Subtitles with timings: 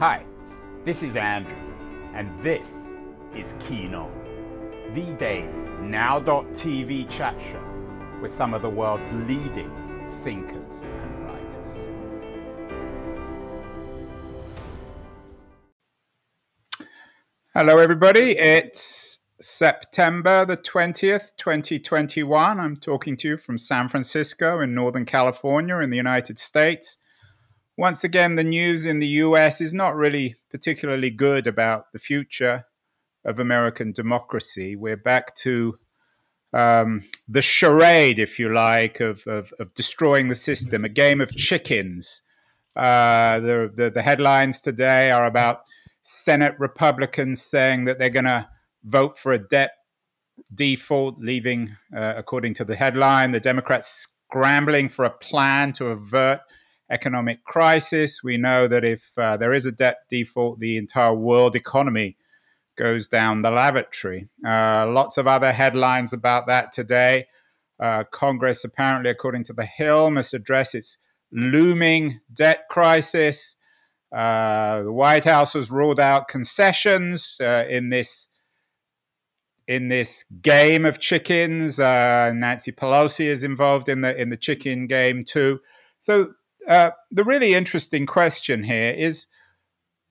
[0.00, 0.24] Hi,
[0.84, 1.56] this is Andrew,
[2.14, 2.90] and this
[3.34, 4.12] is Keen On,
[4.94, 5.48] the daily
[5.80, 7.64] now.tv chat show
[8.22, 9.68] with some of the world's leading
[10.22, 11.78] thinkers and writers.
[17.52, 18.38] Hello, everybody.
[18.38, 22.60] It's September the 20th, 2021.
[22.60, 26.97] I'm talking to you from San Francisco in Northern California in the United States.
[27.78, 32.64] Once again, the news in the US is not really particularly good about the future
[33.24, 34.74] of American democracy.
[34.74, 35.78] We're back to
[36.52, 41.36] um, the charade, if you like, of, of, of, destroying the system, a game of
[41.36, 42.22] chickens.
[42.74, 45.60] Uh, the, the, the headlines today are about
[46.02, 48.48] Senate Republicans saying that they're going to
[48.82, 49.70] vote for a debt
[50.52, 56.40] default, leaving, uh, according to the headline, the Democrats scrambling for a plan to avert
[56.90, 58.22] economic crisis.
[58.22, 62.16] We know that if uh, there is a debt default, the entire world economy
[62.76, 64.28] goes down the lavatory.
[64.46, 67.26] Uh, lots of other headlines about that today.
[67.80, 70.98] Uh, Congress, apparently, according to The Hill, must address its
[71.30, 73.56] looming debt crisis.
[74.10, 78.28] Uh, the White House has ruled out concessions uh, in this
[79.66, 81.78] in this game of chickens.
[81.78, 85.60] Uh, Nancy Pelosi is involved in the in the chicken game too.
[85.98, 86.32] So
[86.68, 89.26] uh, the really interesting question here is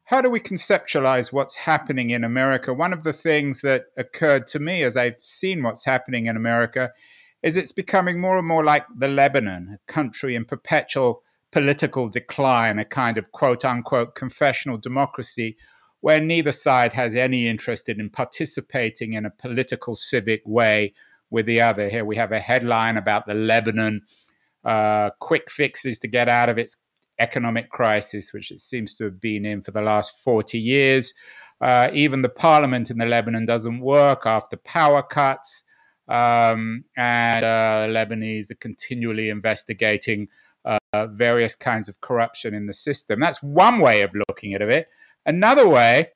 [0.06, 2.74] how do we conceptualize what's happening in America?
[2.74, 6.92] One of the things that occurred to me as I've seen what's happening in America
[7.44, 12.80] is it's becoming more and more like the Lebanon, a country in perpetual political decline,
[12.80, 15.58] a kind of quote unquote confessional democracy
[16.00, 20.94] where neither side has any interest in participating in a political civic way
[21.30, 21.90] with the other.
[21.90, 24.04] Here we have a headline about the Lebanon
[24.68, 26.76] uh, quick fixes to get out of its
[27.20, 31.14] economic crisis, which it seems to have been in for the last 40 years.
[31.60, 35.64] Uh, even the parliament in the Lebanon doesn't work after power cuts.
[36.08, 40.28] Um, and uh, Lebanese are continually investigating
[40.66, 43.20] uh, various kinds of corruption in the system.
[43.20, 44.88] That's one way of looking at it.
[45.26, 46.10] Another way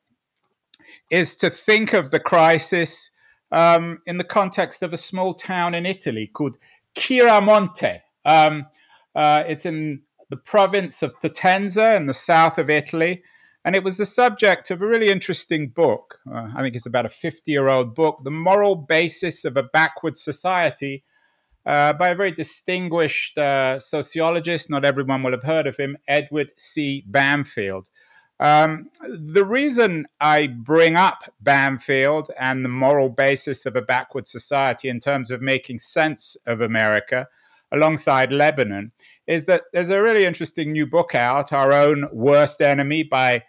[1.10, 3.12] is to think of the crisis
[3.52, 6.58] um, in the context of a small town in Italy called
[6.96, 8.02] Chiaramonte.
[8.26, 8.68] Um,
[9.16, 13.24] uh, it's in the province of Potenza in the south of Italy.
[13.64, 16.20] And it was the subject of a really interesting book.
[16.30, 19.64] Uh, I think it's about a 50 year old book, The Moral Basis of a
[19.64, 21.04] Backward Society,
[21.66, 24.70] uh, by a very distinguished uh, sociologist.
[24.70, 27.04] Not everyone will have heard of him, Edward C.
[27.06, 27.88] Banfield.
[28.40, 34.90] Um, the reason I bring up Banfield and the moral basis of a backward society
[34.90, 37.28] in terms of making sense of America
[37.72, 38.92] alongside Lebanon
[39.28, 43.44] is that there's a really interesting new book out, Our Own Worst Enemy, by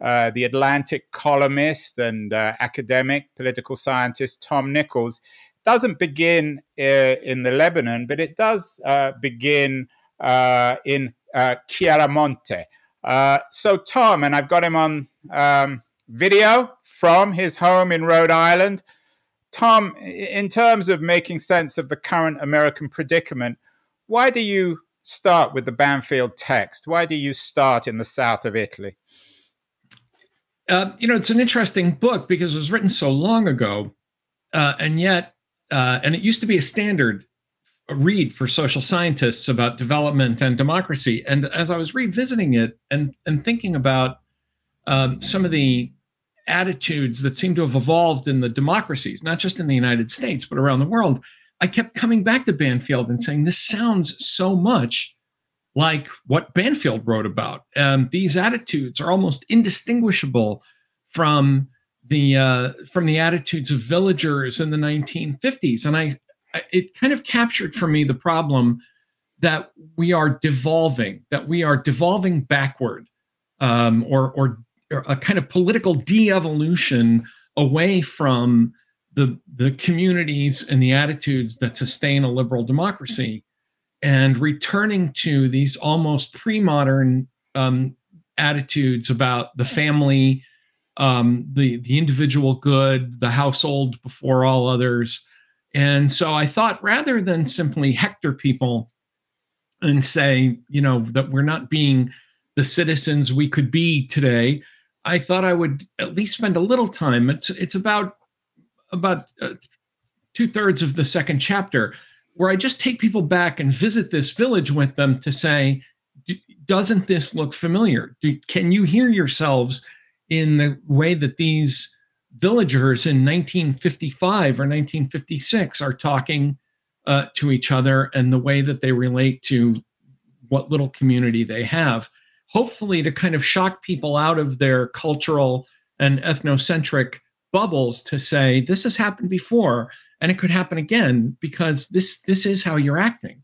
[0.00, 5.20] uh, the Atlantic columnist and uh, academic political scientist Tom Nichols.
[5.56, 9.88] It doesn't begin uh, in the Lebanon, but it does uh, begin
[10.20, 12.64] uh, in uh, Chiaramonte.
[13.50, 18.82] so, Tom, and I've got him on um, video from his home in Rhode Island.
[19.52, 23.56] Tom, in terms of making sense of the current American predicament,
[24.06, 26.86] why do you start with the Banfield text?
[26.86, 28.96] Why do you start in the south of Italy?
[30.68, 33.94] Uh, you know, it's an interesting book because it was written so long ago,
[34.52, 35.34] uh, and yet,
[35.70, 37.26] uh, and it used to be a standard
[37.90, 41.22] read for social scientists about development and democracy.
[41.26, 44.18] And as I was revisiting it and and thinking about
[44.86, 45.92] um, some of the
[46.46, 50.46] attitudes that seem to have evolved in the democracies, not just in the United States
[50.46, 51.22] but around the world,
[51.64, 55.16] I kept coming back to Banfield and saying, this sounds so much
[55.74, 57.62] like what Banfield wrote about.
[57.74, 60.62] Um, these attitudes are almost indistinguishable
[61.08, 61.68] from
[62.06, 66.20] the uh, from the attitudes of villagers in the 1950s, and I,
[66.52, 68.80] I it kind of captured for me the problem
[69.38, 73.08] that we are devolving, that we are devolving backward,
[73.60, 74.58] um, or, or
[74.92, 77.24] or a kind of political de-evolution
[77.56, 78.74] away from
[79.14, 83.44] the the communities and the attitudes that sustain a liberal democracy
[84.02, 87.96] and returning to these almost pre-modern um,
[88.36, 90.42] attitudes about the family
[90.96, 95.26] um, the the individual good the household before all others.
[95.74, 98.90] And so i thought rather than simply hector people
[99.82, 102.10] and say you know that we're not being
[102.56, 104.62] the citizens we could be today
[105.04, 107.28] i thought i would at least spend a little time.
[107.28, 108.16] It's it's about
[108.94, 109.54] about uh,
[110.32, 111.94] two thirds of the second chapter,
[112.34, 115.82] where I just take people back and visit this village with them to say,
[116.66, 118.16] doesn't this look familiar?
[118.20, 119.84] Do, can you hear yourselves
[120.28, 121.94] in the way that these
[122.38, 126.58] villagers in 1955 or 1956 are talking
[127.06, 129.76] uh, to each other and the way that they relate to
[130.48, 132.08] what little community they have?
[132.48, 135.66] Hopefully, to kind of shock people out of their cultural
[135.98, 137.18] and ethnocentric
[137.54, 139.88] bubbles to say this has happened before
[140.20, 143.42] and it could happen again because this this is how you're acting.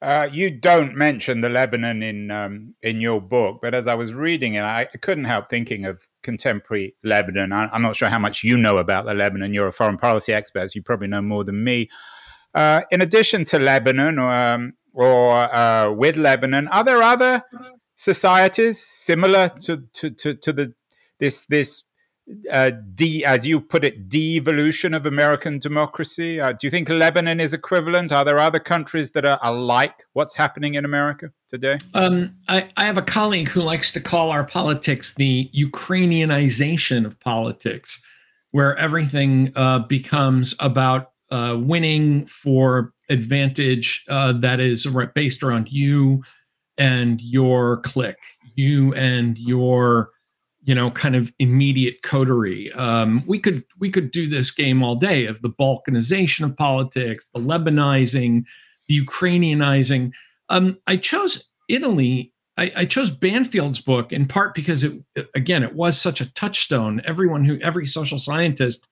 [0.00, 4.14] Uh, you don't mention the Lebanon in um, in your book, but as I was
[4.14, 7.52] reading it, I couldn't help thinking of contemporary Lebanon.
[7.52, 9.52] I, am not sure how much you know about the Lebanon.
[9.52, 11.90] You're a foreign policy expert, so you probably know more than me.
[12.54, 17.42] Uh, in addition to Lebanon, um, or uh, with Lebanon, are there other
[17.94, 20.74] societies similar to to, to, to the
[21.20, 21.84] this this
[22.50, 26.40] uh, de, as you put it, devolution of American democracy?
[26.40, 28.12] Uh, do you think Lebanon is equivalent?
[28.12, 31.78] Are there other countries that are alike what's happening in America today?
[31.94, 37.18] Um, I, I, have a colleague who likes to call our politics the Ukrainianization of
[37.20, 38.02] politics,
[38.52, 46.22] where everything uh, becomes about uh, winning for advantage uh, that is based around you
[46.78, 48.16] and your clique,
[48.54, 50.11] you and your
[50.64, 52.72] you know kind of immediate coterie.
[52.72, 57.30] Um, we could we could do this game all day of the balkanization of politics
[57.34, 58.44] the lebanizing
[58.88, 60.12] the ukrainianizing.
[60.48, 62.32] Um, i chose italy.
[62.58, 64.92] I, I, chose banfield's book in part because it
[65.34, 67.00] again it was such a touchstone.
[67.04, 68.88] Everyone who every social scientist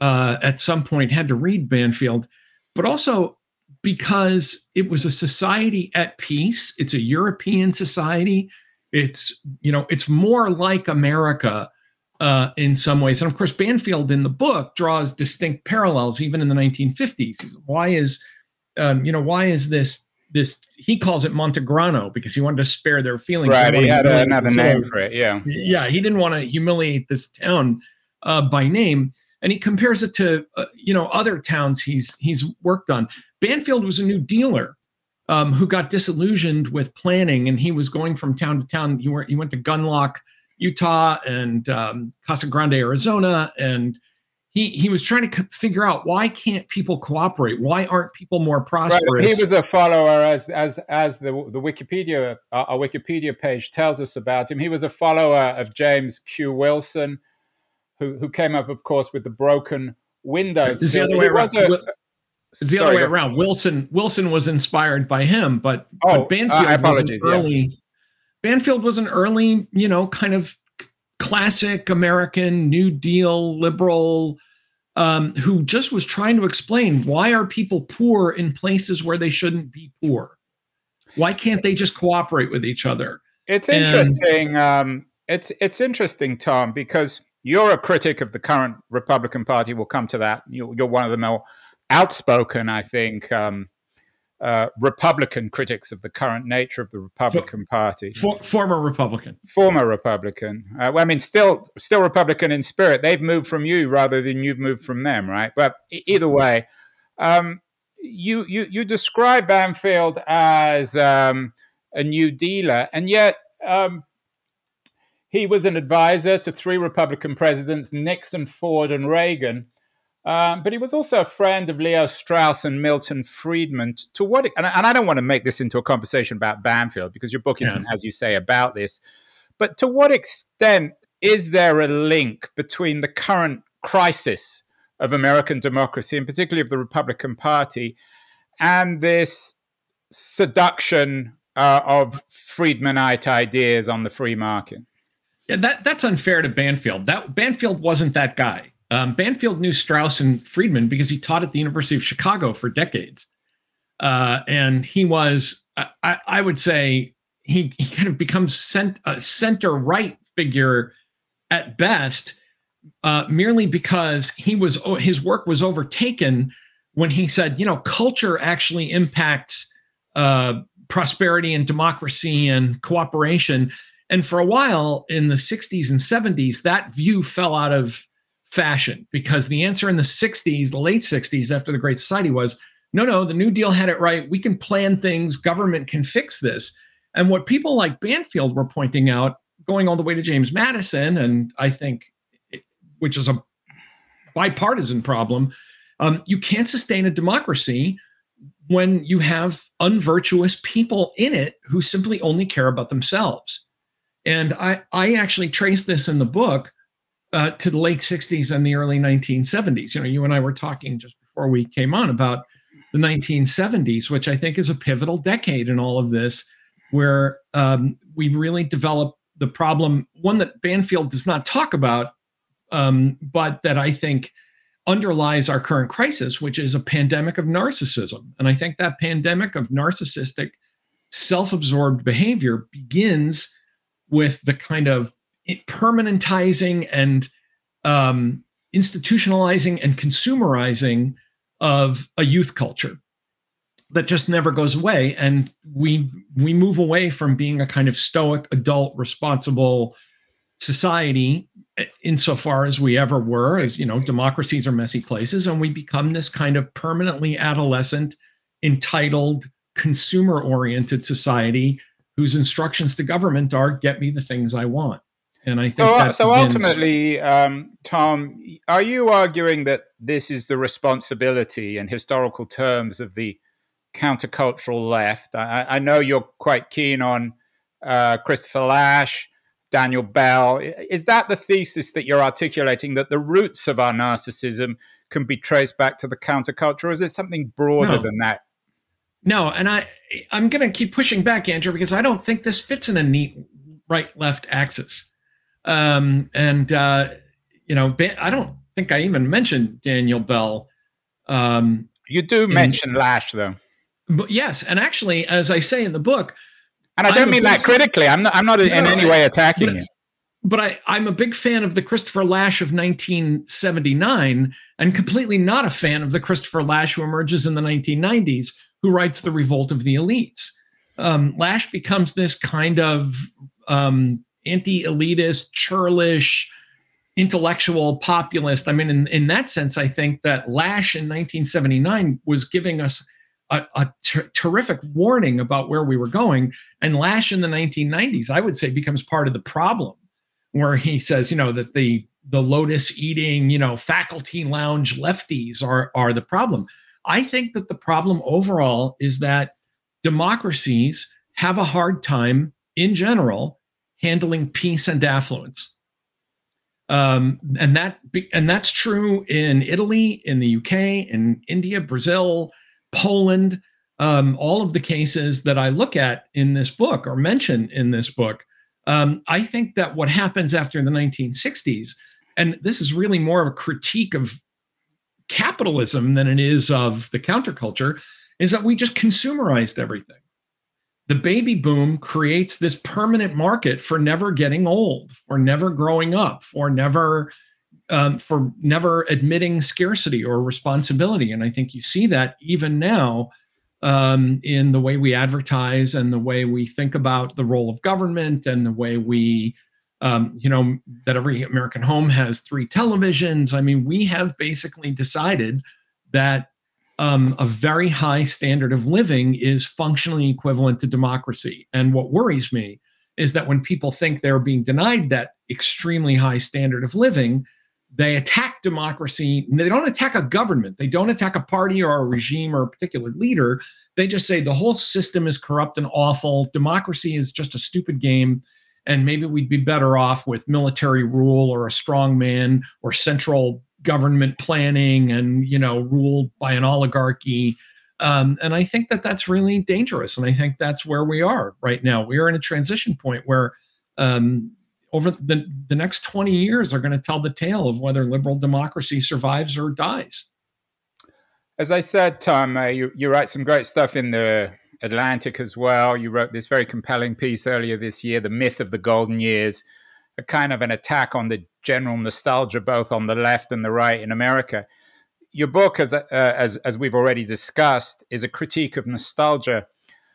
[0.00, 2.28] uh, at some point had to read banfield
[2.74, 3.38] but also
[3.82, 6.74] because it was a society at peace.
[6.78, 8.50] It's a european society
[8.92, 11.70] it's you know it's more like America
[12.20, 16.40] uh, in some ways, and of course Banfield in the book draws distinct parallels even
[16.40, 17.54] in the 1950s.
[17.66, 18.22] Why is
[18.78, 22.64] um, you know why is this this he calls it Montegrano because he wanted to
[22.64, 23.52] spare their feelings.
[23.52, 25.12] Right, he, he had another name for it.
[25.12, 27.80] Yeah, yeah, he didn't want to humiliate this town
[28.22, 29.12] uh, by name,
[29.42, 33.08] and he compares it to uh, you know other towns he's he's worked on.
[33.40, 34.77] Banfield was a new dealer
[35.28, 38.98] um, who got disillusioned with planning, and he was going from town to town.
[38.98, 40.16] He went, he went to Gunlock,
[40.56, 43.98] Utah, and um, Casa Grande, Arizona, and
[44.50, 47.60] he he was trying to figure out why can't people cooperate?
[47.60, 49.02] Why aren't people more prosperous?
[49.12, 49.24] Right.
[49.24, 54.00] He was a follower, as as as the the Wikipedia uh, our Wikipedia page tells
[54.00, 54.58] us about him.
[54.58, 56.52] He was a follower of James Q.
[56.52, 57.20] Wilson,
[57.98, 60.80] who who came up, of course, with the broken windows.
[60.80, 61.50] The other way around.
[62.52, 63.36] It's the Sorry, other way around.
[63.36, 67.54] Wilson Wilson was inspired by him, but, oh, but Banfield uh, was an early.
[67.54, 67.76] Yeah.
[68.42, 70.56] Banfield was an early, you know, kind of
[71.18, 74.38] classic American New Deal liberal
[74.96, 79.30] um, who just was trying to explain why are people poor in places where they
[79.30, 80.36] shouldn't be poor?
[81.14, 83.20] Why can't they just cooperate with each other?
[83.46, 84.48] It's interesting.
[84.48, 89.74] And, um, it's it's interesting, Tom, because you're a critic of the current Republican Party.
[89.74, 90.42] We'll come to that.
[90.48, 91.44] You, are one of the more
[91.90, 93.68] outspoken, I think, um,
[94.40, 98.12] uh, Republican critics of the current nature of the Republican For, Party.
[98.12, 99.38] For, former Republican.
[99.48, 100.64] Former Republican.
[100.78, 103.02] Uh, well, I mean, still, still Republican in spirit.
[103.02, 105.52] They've moved from you rather than you've moved from them, right?
[105.56, 106.68] But either way,
[107.18, 107.60] um,
[108.00, 111.52] you you you describe Banfield as um,
[111.92, 113.36] a new dealer, and yet.
[113.66, 114.04] Um,
[115.30, 119.66] he was an advisor to three Republican presidents, Nixon, Ford, and Reagan.
[120.28, 123.94] Um, but he was also a friend of Leo Strauss and Milton Friedman.
[124.12, 127.14] To what, and, and I don't want to make this into a conversation about Banfield
[127.14, 127.94] because your book isn't, yeah.
[127.94, 129.00] as you say, about this.
[129.56, 130.92] But to what extent
[131.22, 134.62] is there a link between the current crisis
[135.00, 137.96] of American democracy, and particularly of the Republican Party,
[138.60, 139.54] and this
[140.12, 144.82] seduction uh, of Friedmanite ideas on the free market?
[145.48, 147.06] Yeah, that, that's unfair to Banfield.
[147.06, 148.72] That Banfield wasn't that guy.
[148.90, 152.70] Um, Banfield knew Strauss and Friedman because he taught at the University of Chicago for
[152.70, 153.26] decades.
[154.00, 159.20] Uh, and he was, I, I, would say, he, he kind of becomes cent, a
[159.20, 160.92] center right figure
[161.50, 162.34] at best,
[163.02, 166.52] uh, merely because he was his work was overtaken
[166.94, 169.72] when he said, you know, culture actually impacts
[170.16, 173.70] uh, prosperity and democracy and cooperation.
[174.10, 178.04] And for a while in the 60s and 70s, that view fell out of
[178.50, 182.60] fashion because the answer in the 60s, the late 60s, after the Great Society was
[182.92, 184.28] no, no, the New Deal had it right.
[184.30, 186.76] We can plan things, government can fix this.
[187.14, 189.36] And what people like Banfield were pointing out,
[189.66, 192.06] going all the way to James Madison, and I think,
[192.98, 193.42] which is a
[194.34, 195.52] bipartisan problem,
[196.00, 197.98] um, you can't sustain a democracy
[198.68, 203.68] when you have unvirtuous people in it who simply only care about themselves.
[204.24, 206.72] And I, I actually trace this in the book
[207.32, 209.94] uh, to the late 60s and the early 1970s.
[209.94, 212.44] You know, you and I were talking just before we came on about
[212.92, 216.44] the 1970s, which I think is a pivotal decade in all of this,
[216.90, 222.12] where um, we really develop the problem, one that Banfield does not talk about,
[222.72, 224.32] um, but that I think
[224.86, 228.32] underlies our current crisis, which is a pandemic of narcissism.
[228.38, 230.52] And I think that pandemic of narcissistic,
[231.10, 233.54] self absorbed behavior begins
[234.10, 235.14] with the kind of
[235.66, 237.28] permanentizing and
[237.84, 241.14] um, institutionalizing and consumerizing
[241.60, 242.98] of a youth culture
[243.90, 245.14] that just never goes away.
[245.16, 249.96] And we we move away from being a kind of stoic adult responsible
[250.58, 251.48] society
[252.02, 256.12] insofar as we ever were as you know democracies are messy places and we become
[256.12, 258.16] this kind of permanently adolescent
[258.64, 259.44] entitled
[259.76, 261.80] consumer oriented society
[262.16, 265.00] whose instructions to government are get me the things i want
[265.48, 270.56] and i think so, so ultimately um, tom are you arguing that this is the
[270.56, 273.38] responsibility in historical terms of the
[273.94, 277.34] countercultural left i, I know you're quite keen on
[277.82, 279.28] uh, christopher Lasch,
[279.70, 280.58] Daniel Bell.
[280.58, 284.76] Is that the thesis that you're articulating that the roots of our narcissism
[285.10, 288.02] can be traced back to the counterculture, or is it something broader no.
[288.02, 288.40] than that?
[289.24, 289.88] No, and I
[290.30, 293.02] I'm going to keep pushing back, Andrew, because I don't think this fits in a
[293.02, 293.36] neat
[293.88, 295.10] right left axis.
[295.68, 297.10] Um, and uh,
[297.66, 300.66] you know, I don't think I even mentioned Daniel Bell.
[301.28, 303.54] Um, you do mention Lasch, though.
[304.08, 306.34] But yes, and actually, as I say in the book,
[306.96, 308.08] and I don't I'm mean that critically.
[308.08, 308.34] I'm not.
[308.34, 309.86] I'm not no, in any way attacking you.
[310.42, 315.66] But I, I'm a big fan of the Christopher Lasch of 1979, and completely not
[315.66, 319.70] a fan of the Christopher Lasch who emerges in the 1990s, who writes The Revolt
[319.70, 320.50] of the Elites.
[320.96, 323.14] Um, Lasch becomes this kind of
[323.66, 326.50] um, anti-elitist, churlish,
[327.16, 328.68] intellectual populist.
[328.68, 333.06] I mean, in, in that sense, I think that Lasch in 1979 was giving us
[333.50, 336.52] a, a ter- terrific warning about where we were going.
[336.80, 339.94] And Lasch in the 1990s, I would say, becomes part of the problem,
[340.52, 345.62] where he says, you know, that the the lotus eating, you know, faculty lounge lefties
[345.62, 346.66] are are the problem.
[347.04, 349.56] I think that the problem overall is that
[350.02, 353.57] democracies have a hard time in general
[354.00, 355.74] handling peace and affluence.
[356.88, 357.98] Um, and that
[358.32, 362.50] and that's true in Italy, in the UK, in India, Brazil,
[362.92, 363.60] Poland,
[363.98, 367.90] um, all of the cases that I look at in this book or mention in
[367.90, 368.46] this book,
[368.86, 371.90] um, I think that what happens after the 1960s,
[372.38, 374.40] and this is really more of a critique of
[375.28, 378.00] capitalism than it is of the counterculture,
[378.38, 380.16] is that we just consumerized everything.
[381.08, 386.42] The baby boom creates this permanent market for never getting old, for never growing up,
[386.42, 387.32] for never
[387.90, 391.32] um, for never admitting scarcity or responsibility.
[391.32, 393.30] And I think you see that even now
[393.82, 397.80] um, in the way we advertise and the way we think about the role of
[397.82, 399.54] government and the way we,
[400.00, 403.54] um, you know, that every American home has three televisions.
[403.54, 405.62] I mean, we have basically decided
[406.12, 406.50] that
[406.98, 411.68] um, a very high standard of living is functionally equivalent to democracy.
[411.72, 412.80] And what worries me
[413.16, 417.44] is that when people think they're being denied that extremely high standard of living,
[417.94, 419.46] they attack democracy.
[419.50, 420.76] They don't attack a government.
[420.76, 423.60] They don't attack a party or a regime or a particular leader.
[423.96, 426.50] They just say the whole system is corrupt and awful.
[426.52, 428.42] Democracy is just a stupid game.
[428.86, 433.62] And maybe we'd be better off with military rule or a strong man or central
[433.82, 437.56] government planning and, you know, ruled by an oligarchy.
[438.00, 440.16] Um, and I think that that's really dangerous.
[440.16, 442.04] And I think that's where we are right now.
[442.04, 443.54] We are in a transition point where
[443.96, 444.52] um,
[444.92, 448.38] over the, the next 20 years are going to tell the tale of whether liberal
[448.38, 450.30] democracy survives or dies.
[451.58, 455.56] As I said, Tom, uh, you, you write some great stuff in the Atlantic as
[455.56, 455.96] well.
[455.96, 459.64] You wrote this very compelling piece earlier this year, The Myth of the Golden Years,
[460.18, 463.70] a kind of an attack on the general nostalgia, both on the left and the
[463.70, 464.66] right in America.
[465.32, 469.66] Your book, as, uh, as, as we've already discussed, is a critique of nostalgia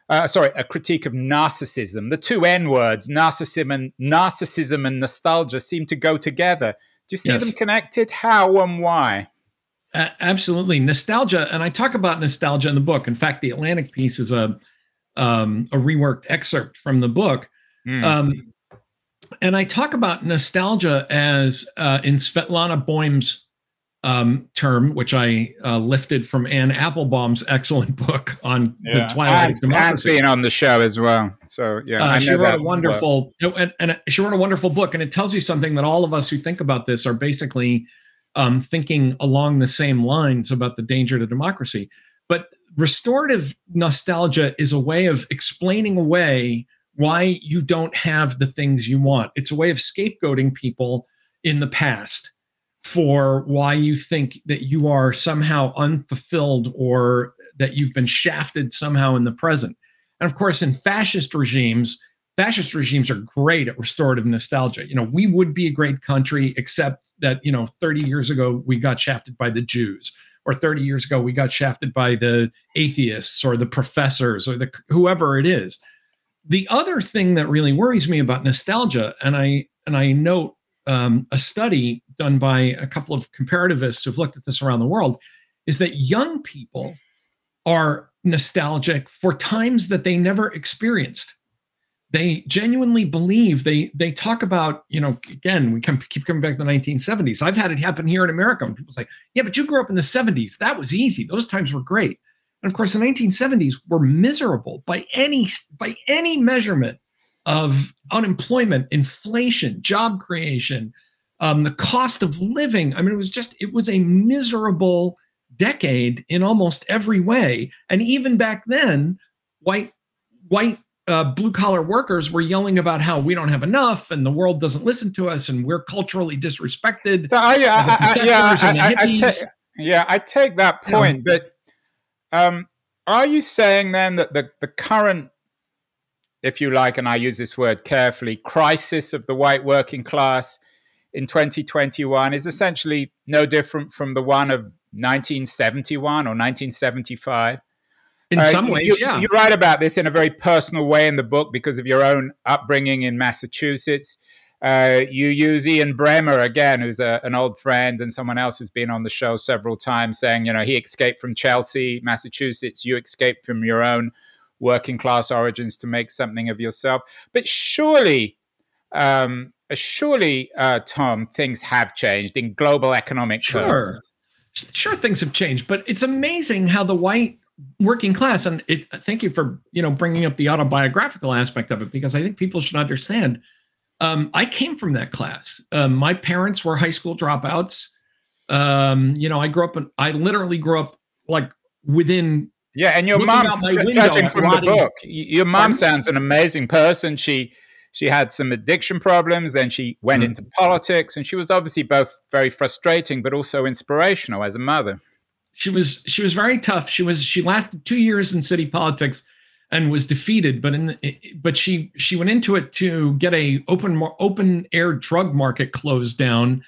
[0.10, 2.10] uh, sorry, a critique of narcissism.
[2.10, 6.76] The two N words, narcissism and narcissism and nostalgia, seem to go together.
[7.10, 7.44] Do you see yes.
[7.44, 8.12] them connected?
[8.12, 9.30] How and why?
[9.94, 13.08] Uh, absolutely, nostalgia, and I talk about nostalgia in the book.
[13.08, 14.60] In fact, the Atlantic piece is a
[15.16, 17.50] um, a reworked excerpt from the book.
[17.88, 18.04] Mm.
[18.04, 18.53] Um,
[19.44, 23.46] and I talk about nostalgia as uh, in Svetlana Boym's
[24.06, 29.08] um, term, which I uh, lifted from Anne Applebaum's excellent book on yeah.
[29.08, 30.10] the twilight and, of democracy.
[30.10, 31.36] And being on the show as well.
[31.48, 35.04] So yeah, uh, she wrote a wonderful and, and, she wrote a wonderful book, and
[35.04, 37.86] it tells you something that all of us who think about this are basically
[38.36, 41.90] um, thinking along the same lines about the danger to democracy.
[42.30, 42.48] But
[42.78, 49.00] restorative nostalgia is a way of explaining away why you don't have the things you
[49.00, 49.32] want.
[49.36, 51.08] It's a way of scapegoating people
[51.44, 52.32] in the past
[52.84, 59.16] for why you think that you are somehow unfulfilled or that you've been shafted somehow
[59.16, 59.78] in the present.
[60.20, 62.02] And of course, in fascist regimes,
[62.38, 64.88] fascist regimes are great at restorative nostalgia.
[64.88, 68.64] You know, we would be a great country, except that, you know, 30 years ago,
[68.66, 70.12] we got shafted by the Jews,
[70.46, 74.72] or 30 years ago, we got shafted by the atheists or the professors or the
[74.90, 75.80] whoever it is.
[76.46, 80.56] The other thing that really worries me about nostalgia, and I and I note
[80.88, 84.88] um, a study done by a couple of comparativists who've looked at this around the
[84.88, 85.18] world,
[85.66, 86.96] is that young people
[87.66, 91.34] are nostalgic for times that they never experienced.
[92.12, 96.64] They genuinely believe they they talk about you know again we keep coming back to
[96.64, 99.66] the 1970s i've had it happen here in america when people say yeah but you
[99.66, 101.24] grew up in the 70s that was easy.
[101.24, 102.20] Those times were great
[102.64, 106.98] and of course the 1970s were miserable by any by any measurement
[107.46, 110.94] of unemployment inflation job creation
[111.40, 115.18] um, the cost of living i mean it was just it was a miserable
[115.56, 119.18] decade in almost every way and even back then
[119.60, 119.92] white
[120.48, 124.32] white uh, blue collar workers were yelling about how we don't have enough and the
[124.32, 127.30] world doesn't listen to us and we're culturally disrespected.
[127.30, 129.46] So I, yeah, I, yeah, I, I, ta-
[129.78, 131.26] yeah, I take that point.
[131.26, 131.53] But
[132.34, 132.68] um,
[133.08, 135.30] are you saying then that the, the current,
[136.42, 140.60] if you like, and I use this word carefully, crisis of the white working class
[141.14, 144.62] in 2021 is essentially no different from the one of
[144.92, 147.60] 1971 or 1975?
[148.34, 149.20] in uh, some ways, you, yeah.
[149.20, 152.04] You write about this in a very personal way in the book because of your
[152.04, 154.18] own upbringing in Massachusetts.
[154.64, 158.70] Uh, you use Ian Bremmer again, who's a, an old friend and someone else who's
[158.70, 162.86] been on the show several times, saying, you know, he escaped from Chelsea, Massachusetts.
[162.86, 164.12] You escaped from your own
[164.62, 167.02] working class origins to make something of yourself.
[167.34, 168.38] But surely,
[168.94, 173.62] um, surely, uh, Tom, things have changed in global economic sure.
[173.62, 174.00] terms.
[174.72, 177.38] Sure, things have changed, but it's amazing how the white
[177.80, 181.84] working class and it, thank you for you know bringing up the autobiographical aspect of
[181.84, 183.40] it because i think people should understand
[184.04, 185.62] um, i came from that class.
[185.72, 187.90] Um, my parents were high school dropouts.
[188.50, 191.50] Um, you know i grew up in, i literally grew up like
[191.86, 193.46] within yeah and your mom
[193.94, 197.16] judging from the book your mom sounds an amazing person.
[197.18, 197.54] She
[197.94, 200.30] she had some addiction problems then she went mm-hmm.
[200.30, 205.00] into politics and she was obviously both very frustrating but also inspirational as a mother.
[205.54, 206.90] She was she was very tough.
[206.90, 209.24] She was she lasted two years in city politics
[209.72, 210.62] and was defeated.
[210.62, 214.94] But in the, but she she went into it to get a open open air
[214.94, 216.64] drug market closed down,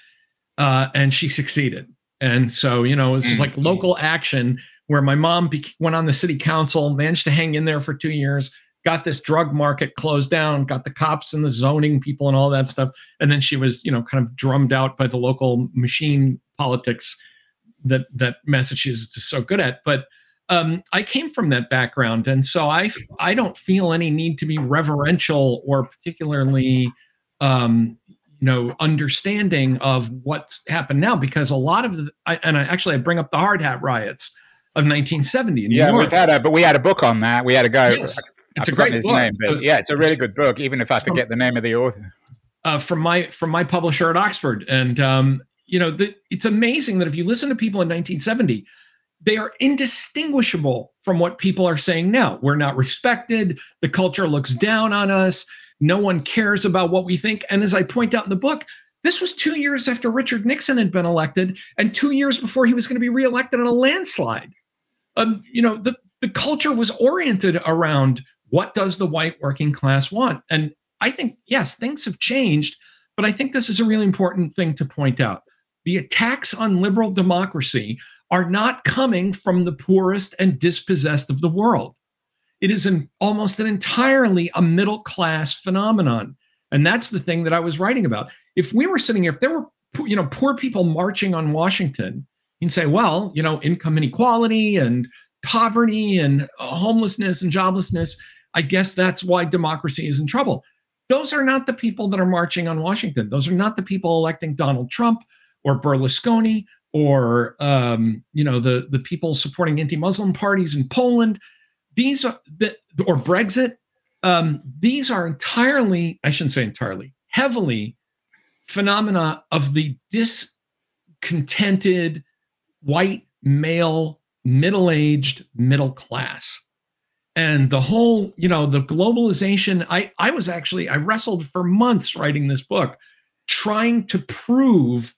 [0.58, 1.92] uh, and she succeeded.
[2.20, 3.62] And so you know it was like mm-hmm.
[3.62, 7.64] local action where my mom be, went on the city council, managed to hang in
[7.64, 8.54] there for two years,
[8.84, 12.50] got this drug market closed down, got the cops and the zoning people and all
[12.50, 15.68] that stuff, and then she was you know kind of drummed out by the local
[15.74, 17.20] machine politics
[17.84, 19.80] that that Massachusetts is so good at.
[19.84, 20.06] But
[20.48, 24.46] um, I came from that background, and so I I don't feel any need to
[24.46, 26.92] be reverential or particularly
[27.40, 32.56] um, you know understanding of what's happened now because a lot of the I, and
[32.56, 34.34] I actually I bring up the hard hat riots
[34.76, 37.44] of 1970 in New yeah, we've had a but we had a book on that.
[37.44, 37.94] We had a guy.
[37.94, 38.18] Yes.
[38.58, 39.12] It's a great his book.
[39.12, 40.60] name, but yeah, it's a really good book.
[40.60, 42.14] Even if I forget the name of the author.
[42.64, 46.98] Uh, from my from my publisher at Oxford, and um, you know, the, it's amazing
[46.98, 48.64] that if you listen to people in 1970,
[49.20, 52.38] they are indistinguishable from what people are saying now.
[52.42, 53.58] We're not respected.
[53.80, 55.46] The culture looks down on us.
[55.80, 57.44] No one cares about what we think.
[57.50, 58.64] And as I point out in the book,
[59.04, 62.74] this was two years after Richard Nixon had been elected and two years before he
[62.74, 64.52] was going to be reelected in a landslide.
[65.16, 70.10] Um, you know, the, the culture was oriented around what does the white working class
[70.10, 70.42] want?
[70.50, 72.80] And I think, yes, things have changed,
[73.16, 75.42] but I think this is a really important thing to point out
[75.84, 77.98] the attacks on liberal democracy
[78.30, 81.94] are not coming from the poorest and dispossessed of the world.
[82.60, 86.36] It is an, almost an entirely a middle class phenomenon.
[86.72, 88.30] And that's the thing that I was writing about.
[88.56, 89.66] If we were sitting here, if there were
[90.06, 92.26] you know poor people marching on Washington,
[92.60, 95.08] you'd say, well, you know, income inequality and
[95.44, 98.16] poverty and homelessness and joblessness.
[98.54, 100.64] I guess that's why democracy is in trouble.
[101.08, 103.30] Those are not the people that are marching on Washington.
[103.30, 105.20] Those are not the people electing Donald Trump
[105.62, 106.64] or Berlusconi
[106.96, 111.38] or um, you know the the people supporting anti-Muslim parties in Poland.
[111.94, 112.74] These are the
[113.06, 113.76] or Brexit.
[114.22, 117.98] Um, these are entirely, I shouldn't say entirely, heavily
[118.62, 122.24] phenomena of the discontented
[122.82, 126.58] white male middle-aged middle class
[127.34, 132.14] and the whole you know the globalization i i was actually i wrestled for months
[132.14, 132.96] writing this book
[133.48, 135.16] trying to prove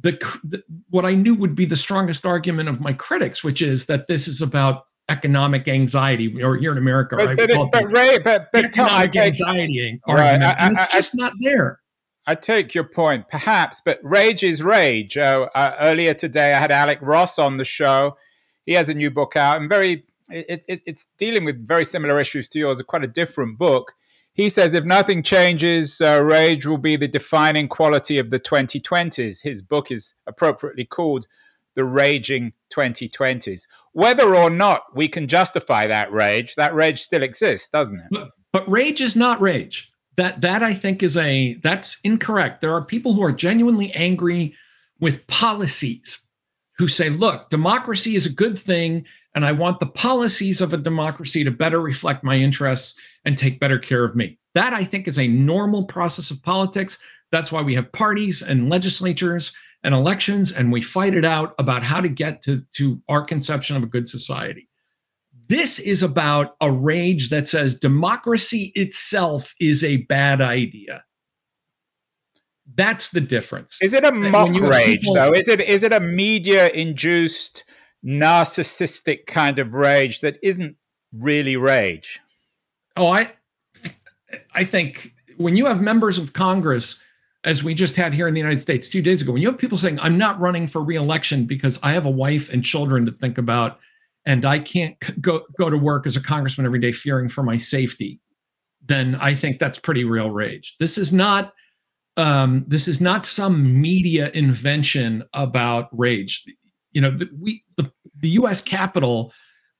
[0.00, 0.12] the,
[0.44, 4.06] the what i knew would be the strongest argument of my critics which is that
[4.06, 8.48] this is about economic anxiety or here in america but, right but, but ray but,
[8.52, 11.80] but economic take, anxiety argument, right, I, I, it's just I, not there
[12.28, 15.16] I take your point, perhaps, but rage is rage.
[15.16, 18.18] Uh, uh, earlier today, I had Alec Ross on the show.
[18.66, 22.20] He has a new book out, and very it, it, it's dealing with very similar
[22.20, 22.82] issues to yours.
[22.82, 23.94] Quite a different book.
[24.38, 29.42] He says if nothing changes, uh, rage will be the defining quality of the 2020s.
[29.42, 31.26] His book is appropriately called
[31.74, 37.68] "The Raging 2020s." Whether or not we can justify that rage, that rage still exists,
[37.68, 38.06] doesn't it?
[38.12, 42.60] But, but rage is not rage that that I think is a that's incorrect.
[42.60, 44.54] There are people who are genuinely angry
[45.00, 46.27] with policies
[46.78, 50.78] who say, look, democracy is a good thing, and I want the policies of a
[50.78, 54.38] democracy to better reflect my interests and take better care of me.
[54.54, 56.98] That I think is a normal process of politics.
[57.32, 61.82] That's why we have parties and legislatures and elections, and we fight it out about
[61.82, 64.68] how to get to, to our conception of a good society.
[65.48, 71.04] This is about a rage that says democracy itself is a bad idea.
[72.74, 73.78] That's the difference.
[73.80, 75.32] Is it a mock rage people, though?
[75.32, 77.64] Is it is it a media induced
[78.04, 80.76] narcissistic kind of rage that isn't
[81.12, 82.20] really rage?
[82.96, 83.32] Oh, I
[84.54, 87.02] I think when you have members of Congress
[87.44, 89.58] as we just had here in the United States 2 days ago, when you have
[89.58, 93.12] people saying I'm not running for reelection because I have a wife and children to
[93.12, 93.78] think about
[94.26, 97.56] and I can't go go to work as a congressman every day fearing for my
[97.56, 98.20] safety,
[98.84, 100.76] then I think that's pretty real rage.
[100.78, 101.54] This is not
[102.18, 106.44] um, this is not some media invention about rage.
[106.92, 108.60] You know, the, we the, the U.S.
[108.60, 109.32] Capitol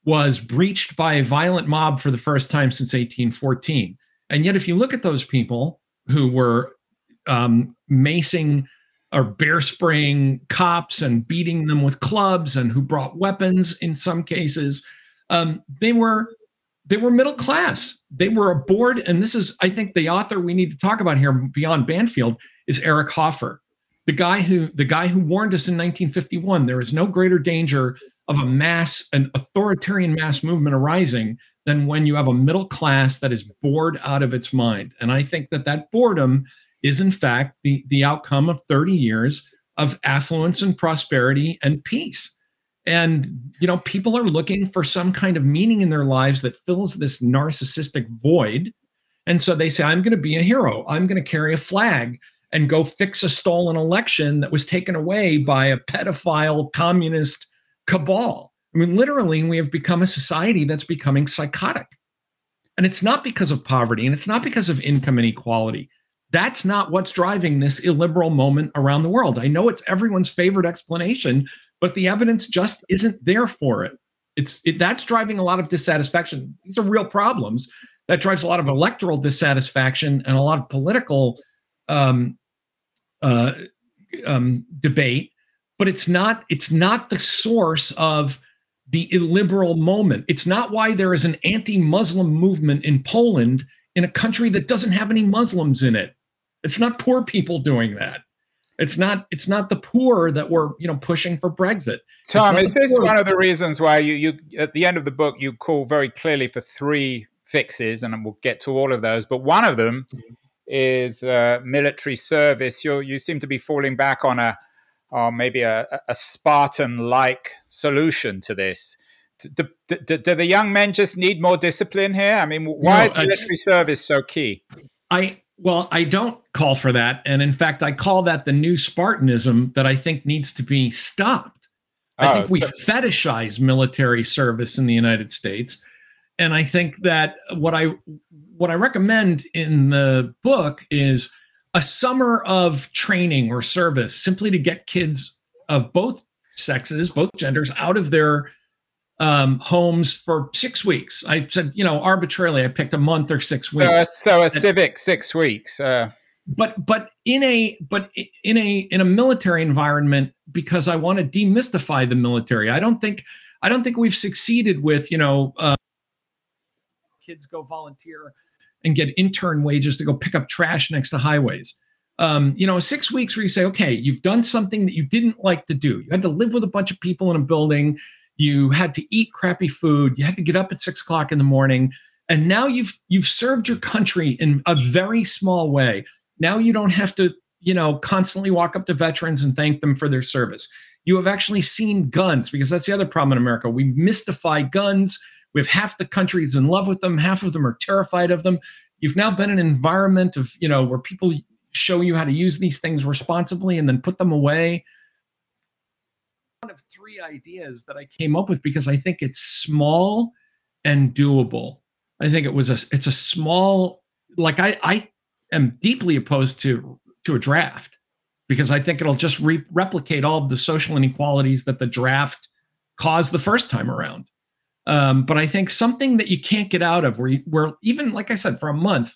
[0.05, 3.97] was breached by a violent mob for the first time since 1814,
[4.29, 6.75] and yet if you look at those people who were
[7.27, 8.65] um, macing
[9.11, 14.23] or bear spraying cops and beating them with clubs and who brought weapons in some
[14.23, 14.85] cases
[15.29, 16.31] um, they were
[16.89, 20.53] they were middle class they were aboard and this is i think the author we
[20.53, 22.35] need to talk about here beyond banfield
[22.67, 23.61] is eric hoffer
[24.05, 27.97] the guy who the guy who warned us in 1951 there is no greater danger
[28.27, 33.19] of a mass an authoritarian mass movement arising than when you have a middle class
[33.19, 36.43] that is bored out of its mind and i think that that boredom
[36.81, 39.49] is in fact the, the outcome of 30 years
[39.79, 42.35] of affluence and prosperity and peace.
[42.85, 46.55] And, you know, people are looking for some kind of meaning in their lives that
[46.55, 48.73] fills this narcissistic void.
[49.27, 50.85] And so they say, I'm going to be a hero.
[50.87, 52.19] I'm going to carry a flag
[52.51, 57.45] and go fix a stolen election that was taken away by a pedophile communist
[57.85, 58.53] cabal.
[58.73, 61.87] I mean, literally, we have become a society that's becoming psychotic.
[62.77, 65.89] And it's not because of poverty and it's not because of income inequality.
[66.31, 69.37] That's not what's driving this illiberal moment around the world.
[69.37, 71.47] I know it's everyone's favorite explanation,
[71.81, 73.93] but the evidence just isn't there for it.
[74.35, 76.57] It's it, that's driving a lot of dissatisfaction.
[76.63, 77.71] These are real problems.
[78.07, 81.39] That drives a lot of electoral dissatisfaction and a lot of political
[81.87, 82.37] um,
[83.21, 83.53] uh,
[84.25, 85.31] um, debate.
[85.77, 88.41] But it's not it's not the source of
[88.89, 90.25] the illiberal moment.
[90.27, 93.63] It's not why there is an anti-Muslim movement in Poland
[93.95, 96.15] in a country that doesn't have any Muslims in it.
[96.63, 98.21] It's not poor people doing that.
[98.79, 99.27] It's not.
[99.29, 101.99] It's not the poor that were, you know, pushing for Brexit.
[102.29, 105.11] Tom, is this one of the reasons why you, you, at the end of the
[105.11, 109.25] book, you call very clearly for three fixes, and we'll get to all of those.
[109.25, 110.07] But one of them
[110.65, 112.85] is uh, military service.
[112.85, 114.57] You you seem to be falling back on a,
[115.09, 118.95] or maybe a, a Spartan-like solution to this.
[119.55, 122.35] Do, do, do, the young men just need more discipline here?
[122.35, 124.63] I mean, why no, is military service so key?
[125.09, 127.21] I well, I don't call for that.
[127.25, 130.89] And in fact, I call that the new Spartanism that I think needs to be
[130.89, 131.67] stopped.
[132.17, 135.83] I oh, think we fetishize military service in the United States.
[136.37, 137.87] And I think that what I
[138.55, 141.33] what I recommend in the book is
[141.73, 146.23] a summer of training or service simply to get kids of both
[146.55, 148.49] sexes, both genders out of their
[149.19, 151.23] um, homes for six weeks.
[151.27, 153.85] I said, you know, arbitrarily, I picked a month or six weeks.
[153.85, 155.79] So, a, so a civic six weeks.
[155.79, 156.11] Uh.
[156.47, 158.09] but but in a but
[158.43, 162.69] in a in a military environment because I want to demystify the military.
[162.69, 163.23] I don't think
[163.61, 165.75] I don't think we've succeeded with you know uh,
[167.25, 168.33] kids go volunteer
[168.83, 171.77] and get intern wages to go pick up trash next to highways.
[172.17, 175.41] Um, you know, six weeks where you say, okay, you've done something that you didn't
[175.43, 175.99] like to do.
[175.99, 177.97] You had to live with a bunch of people in a building.
[178.39, 180.17] You had to eat crappy food.
[180.17, 181.91] You had to get up at six o'clock in the morning.
[182.29, 186.05] And now you've you've served your country in a very small way.
[186.39, 189.93] Now you don't have to, you know, constantly walk up to veterans and thank them
[189.93, 190.71] for their service.
[191.03, 193.69] You have actually seen guns because that's the other problem in America.
[193.69, 195.19] We mystify guns.
[195.53, 198.31] We have half the country is in love with them, half of them are terrified
[198.31, 198.59] of them.
[198.99, 201.33] You've now been in an environment of, you know, where people
[201.71, 204.85] show you how to use these things responsibly and then put them away.
[207.09, 210.31] Three ideas that I came up with because I think it's small
[210.85, 211.77] and doable.
[212.21, 214.03] I think it was a it's a small
[214.37, 215.09] like I I
[215.51, 217.97] am deeply opposed to to a draft
[218.47, 222.47] because I think it'll just re- replicate all the social inequalities that the draft
[222.99, 224.25] caused the first time around.
[224.85, 228.13] Um, but I think something that you can't get out of, where you, where even
[228.13, 229.15] like I said, for a month,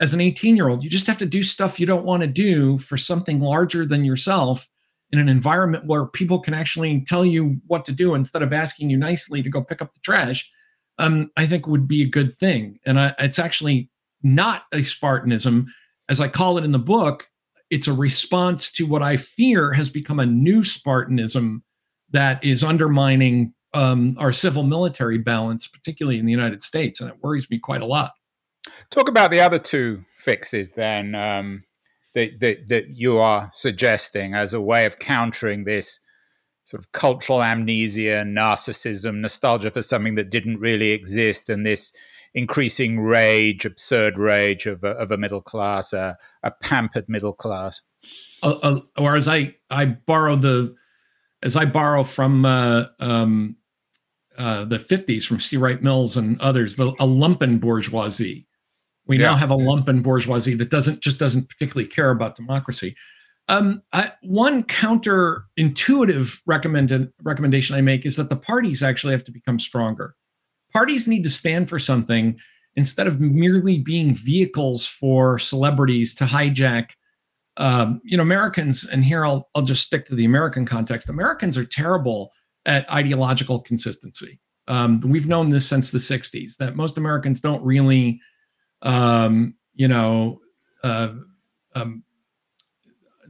[0.00, 2.26] as an 18 year old, you just have to do stuff you don't want to
[2.26, 4.66] do for something larger than yourself
[5.12, 8.90] in an environment where people can actually tell you what to do instead of asking
[8.90, 10.50] you nicely to go pick up the trash.
[10.98, 13.90] Um, I think would be a good thing, and I, it's actually
[14.22, 15.66] not a Spartanism,
[16.08, 17.28] as I call it in the book.
[17.70, 21.64] It's a response to what I fear has become a new Spartanism
[22.10, 27.00] that is undermining um, our civil military balance, particularly in the United States.
[27.00, 28.12] And it worries me quite a lot.
[28.90, 31.64] Talk about the other two fixes then um,
[32.14, 36.00] that, that, that you are suggesting as a way of countering this
[36.64, 41.92] sort of cultural amnesia, narcissism, nostalgia for something that didn't really exist, and this
[42.32, 47.82] increasing rage, absurd rage of a, of a middle class, a, a pampered middle class.
[48.42, 50.74] Uh, uh, or as I I borrow the
[51.42, 53.56] as I borrow from uh, um,
[54.36, 55.56] uh, the 50s from C.
[55.56, 58.46] Wright Mills and others, the, a lumpen bourgeoisie.
[59.06, 59.30] We yeah.
[59.30, 62.96] now have a lumpen bourgeoisie that doesn't just doesn't particularly care about democracy.
[63.48, 69.32] Um, I, one counterintuitive recommended recommendation I make is that the parties actually have to
[69.32, 70.14] become stronger
[70.74, 72.38] parties need to stand for something
[72.74, 76.90] instead of merely being vehicles for celebrities to hijack
[77.56, 81.56] um, you know americans and here I'll, I'll just stick to the american context americans
[81.56, 82.32] are terrible
[82.66, 88.20] at ideological consistency um, we've known this since the 60s that most americans don't really
[88.84, 90.40] um, you know
[90.84, 91.12] uh,
[91.74, 92.04] um,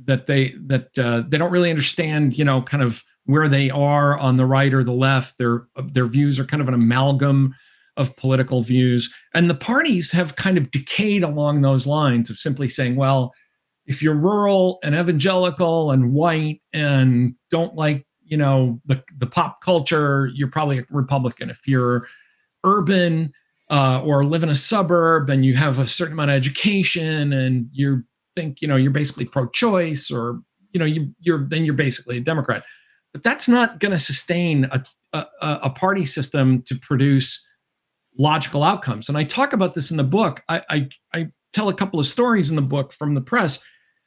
[0.05, 4.19] that they that uh, they don't really understand you know kind of where they are
[4.19, 5.39] on the right or the left.
[5.39, 7.55] Their their views are kind of an amalgam
[7.97, 12.69] of political views, and the parties have kind of decayed along those lines of simply
[12.69, 13.33] saying, well,
[13.87, 19.61] if you're rural and evangelical and white and don't like you know the the pop
[19.63, 21.51] culture, you're probably a Republican.
[21.51, 22.09] If you're
[22.65, 23.33] urban
[23.75, 27.67] uh, or live in a suburb and you have a certain amount of education and
[27.73, 28.05] you
[28.37, 30.41] think you know you're basically pro-choice or
[30.73, 32.63] you know you, you're then you're basically a Democrat
[33.13, 37.49] but that's not going to sustain a, a, a, party system to produce
[38.19, 39.09] logical outcomes.
[39.09, 40.43] And I talk about this in the book.
[40.49, 43.63] I, I, I tell a couple of stories in the book from the press.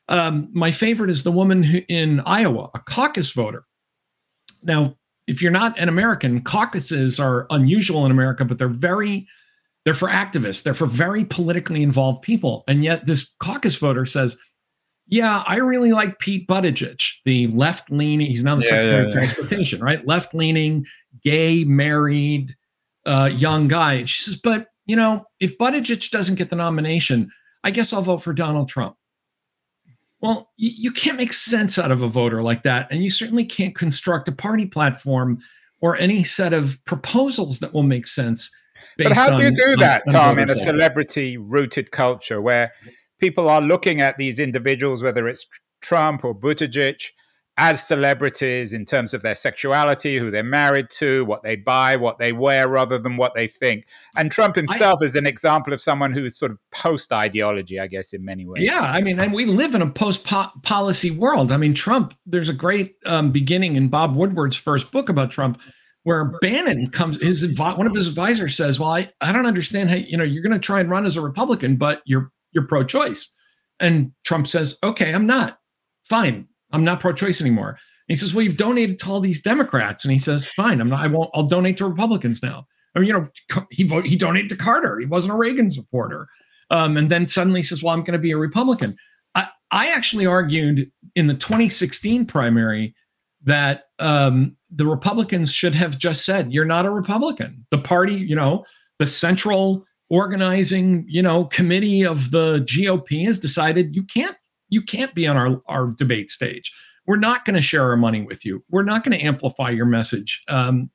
[0.10, 3.64] Um, my favorite is the woman who, in Iowa, a caucus voter.
[4.62, 9.26] Now, if you're not an American, caucuses are unusual in America, but they're very
[9.88, 10.64] they're for activists.
[10.64, 12.66] They're for very politically involved people.
[12.68, 14.38] And yet, this caucus voter says,
[15.06, 18.28] yeah, I really like Pete Buttigieg, the left leaning.
[18.28, 20.06] He's now the yeah, Secretary yeah, of Transportation, right?
[20.06, 20.86] Left leaning,
[21.24, 22.54] gay, married,
[23.06, 23.94] uh, young guy.
[23.94, 27.32] And she says, but you know, if Buttigieg doesn't get the nomination,
[27.64, 28.98] I guess I'll vote for Donald Trump.
[30.20, 33.46] Well, you, you can't make sense out of a voter like that, and you certainly
[33.46, 35.40] can't construct a party platform
[35.80, 38.54] or any set of proposals that will make sense.
[38.98, 42.74] But how do you do on, that, on Tom, in a celebrity-rooted culture where
[43.20, 45.46] people are looking at these individuals, whether it's
[45.82, 47.02] Trump or Buttigieg,
[47.60, 52.20] as celebrities in terms of their sexuality, who they're married to, what they buy, what
[52.20, 53.88] they wear, rather than what they think.
[54.16, 57.80] And Trump himself I, is an example of someone who is sort of post ideology,
[57.80, 58.62] I guess, in many ways.
[58.62, 60.28] Yeah, I mean, and we live in a post
[60.62, 61.52] policy world.
[61.52, 62.14] I mean, Trump.
[62.28, 65.60] There's a great um, beginning in Bob Woodward's first book about Trump,
[66.08, 67.22] where Bannon comes.
[67.22, 70.42] His one of his advisors says, "Well, I, I don't understand how you know you're
[70.42, 73.36] going to try and run as a Republican, but you're you're pro-choice.
[73.82, 75.60] And Trump says, okay, I'm not.
[76.06, 76.48] Fine.
[76.72, 77.72] I'm not pro-choice anymore.
[77.72, 80.06] And he says, well, you've donated to all these Democrats.
[80.06, 82.66] And he says, fine, I'm not, I won't, I'll donate to Republicans now.
[82.96, 84.98] I mean, you know, he voted, he donated to Carter.
[84.98, 86.28] He wasn't a Reagan supporter.
[86.72, 88.96] Um, and then suddenly says, well, I'm going to be a Republican.
[89.36, 92.96] I, I actually argued in the 2016 primary
[93.44, 98.36] that um, the Republicans should have just said, "You're not a Republican." The party, you
[98.36, 98.66] know,
[99.00, 104.38] the central organizing, you know, committee of the GOP has decided you can't
[104.70, 106.74] you can't be on our our debate stage.
[107.06, 108.64] We're not going to share our money with you.
[108.70, 110.44] We're not going to amplify your message.
[110.50, 110.90] Um,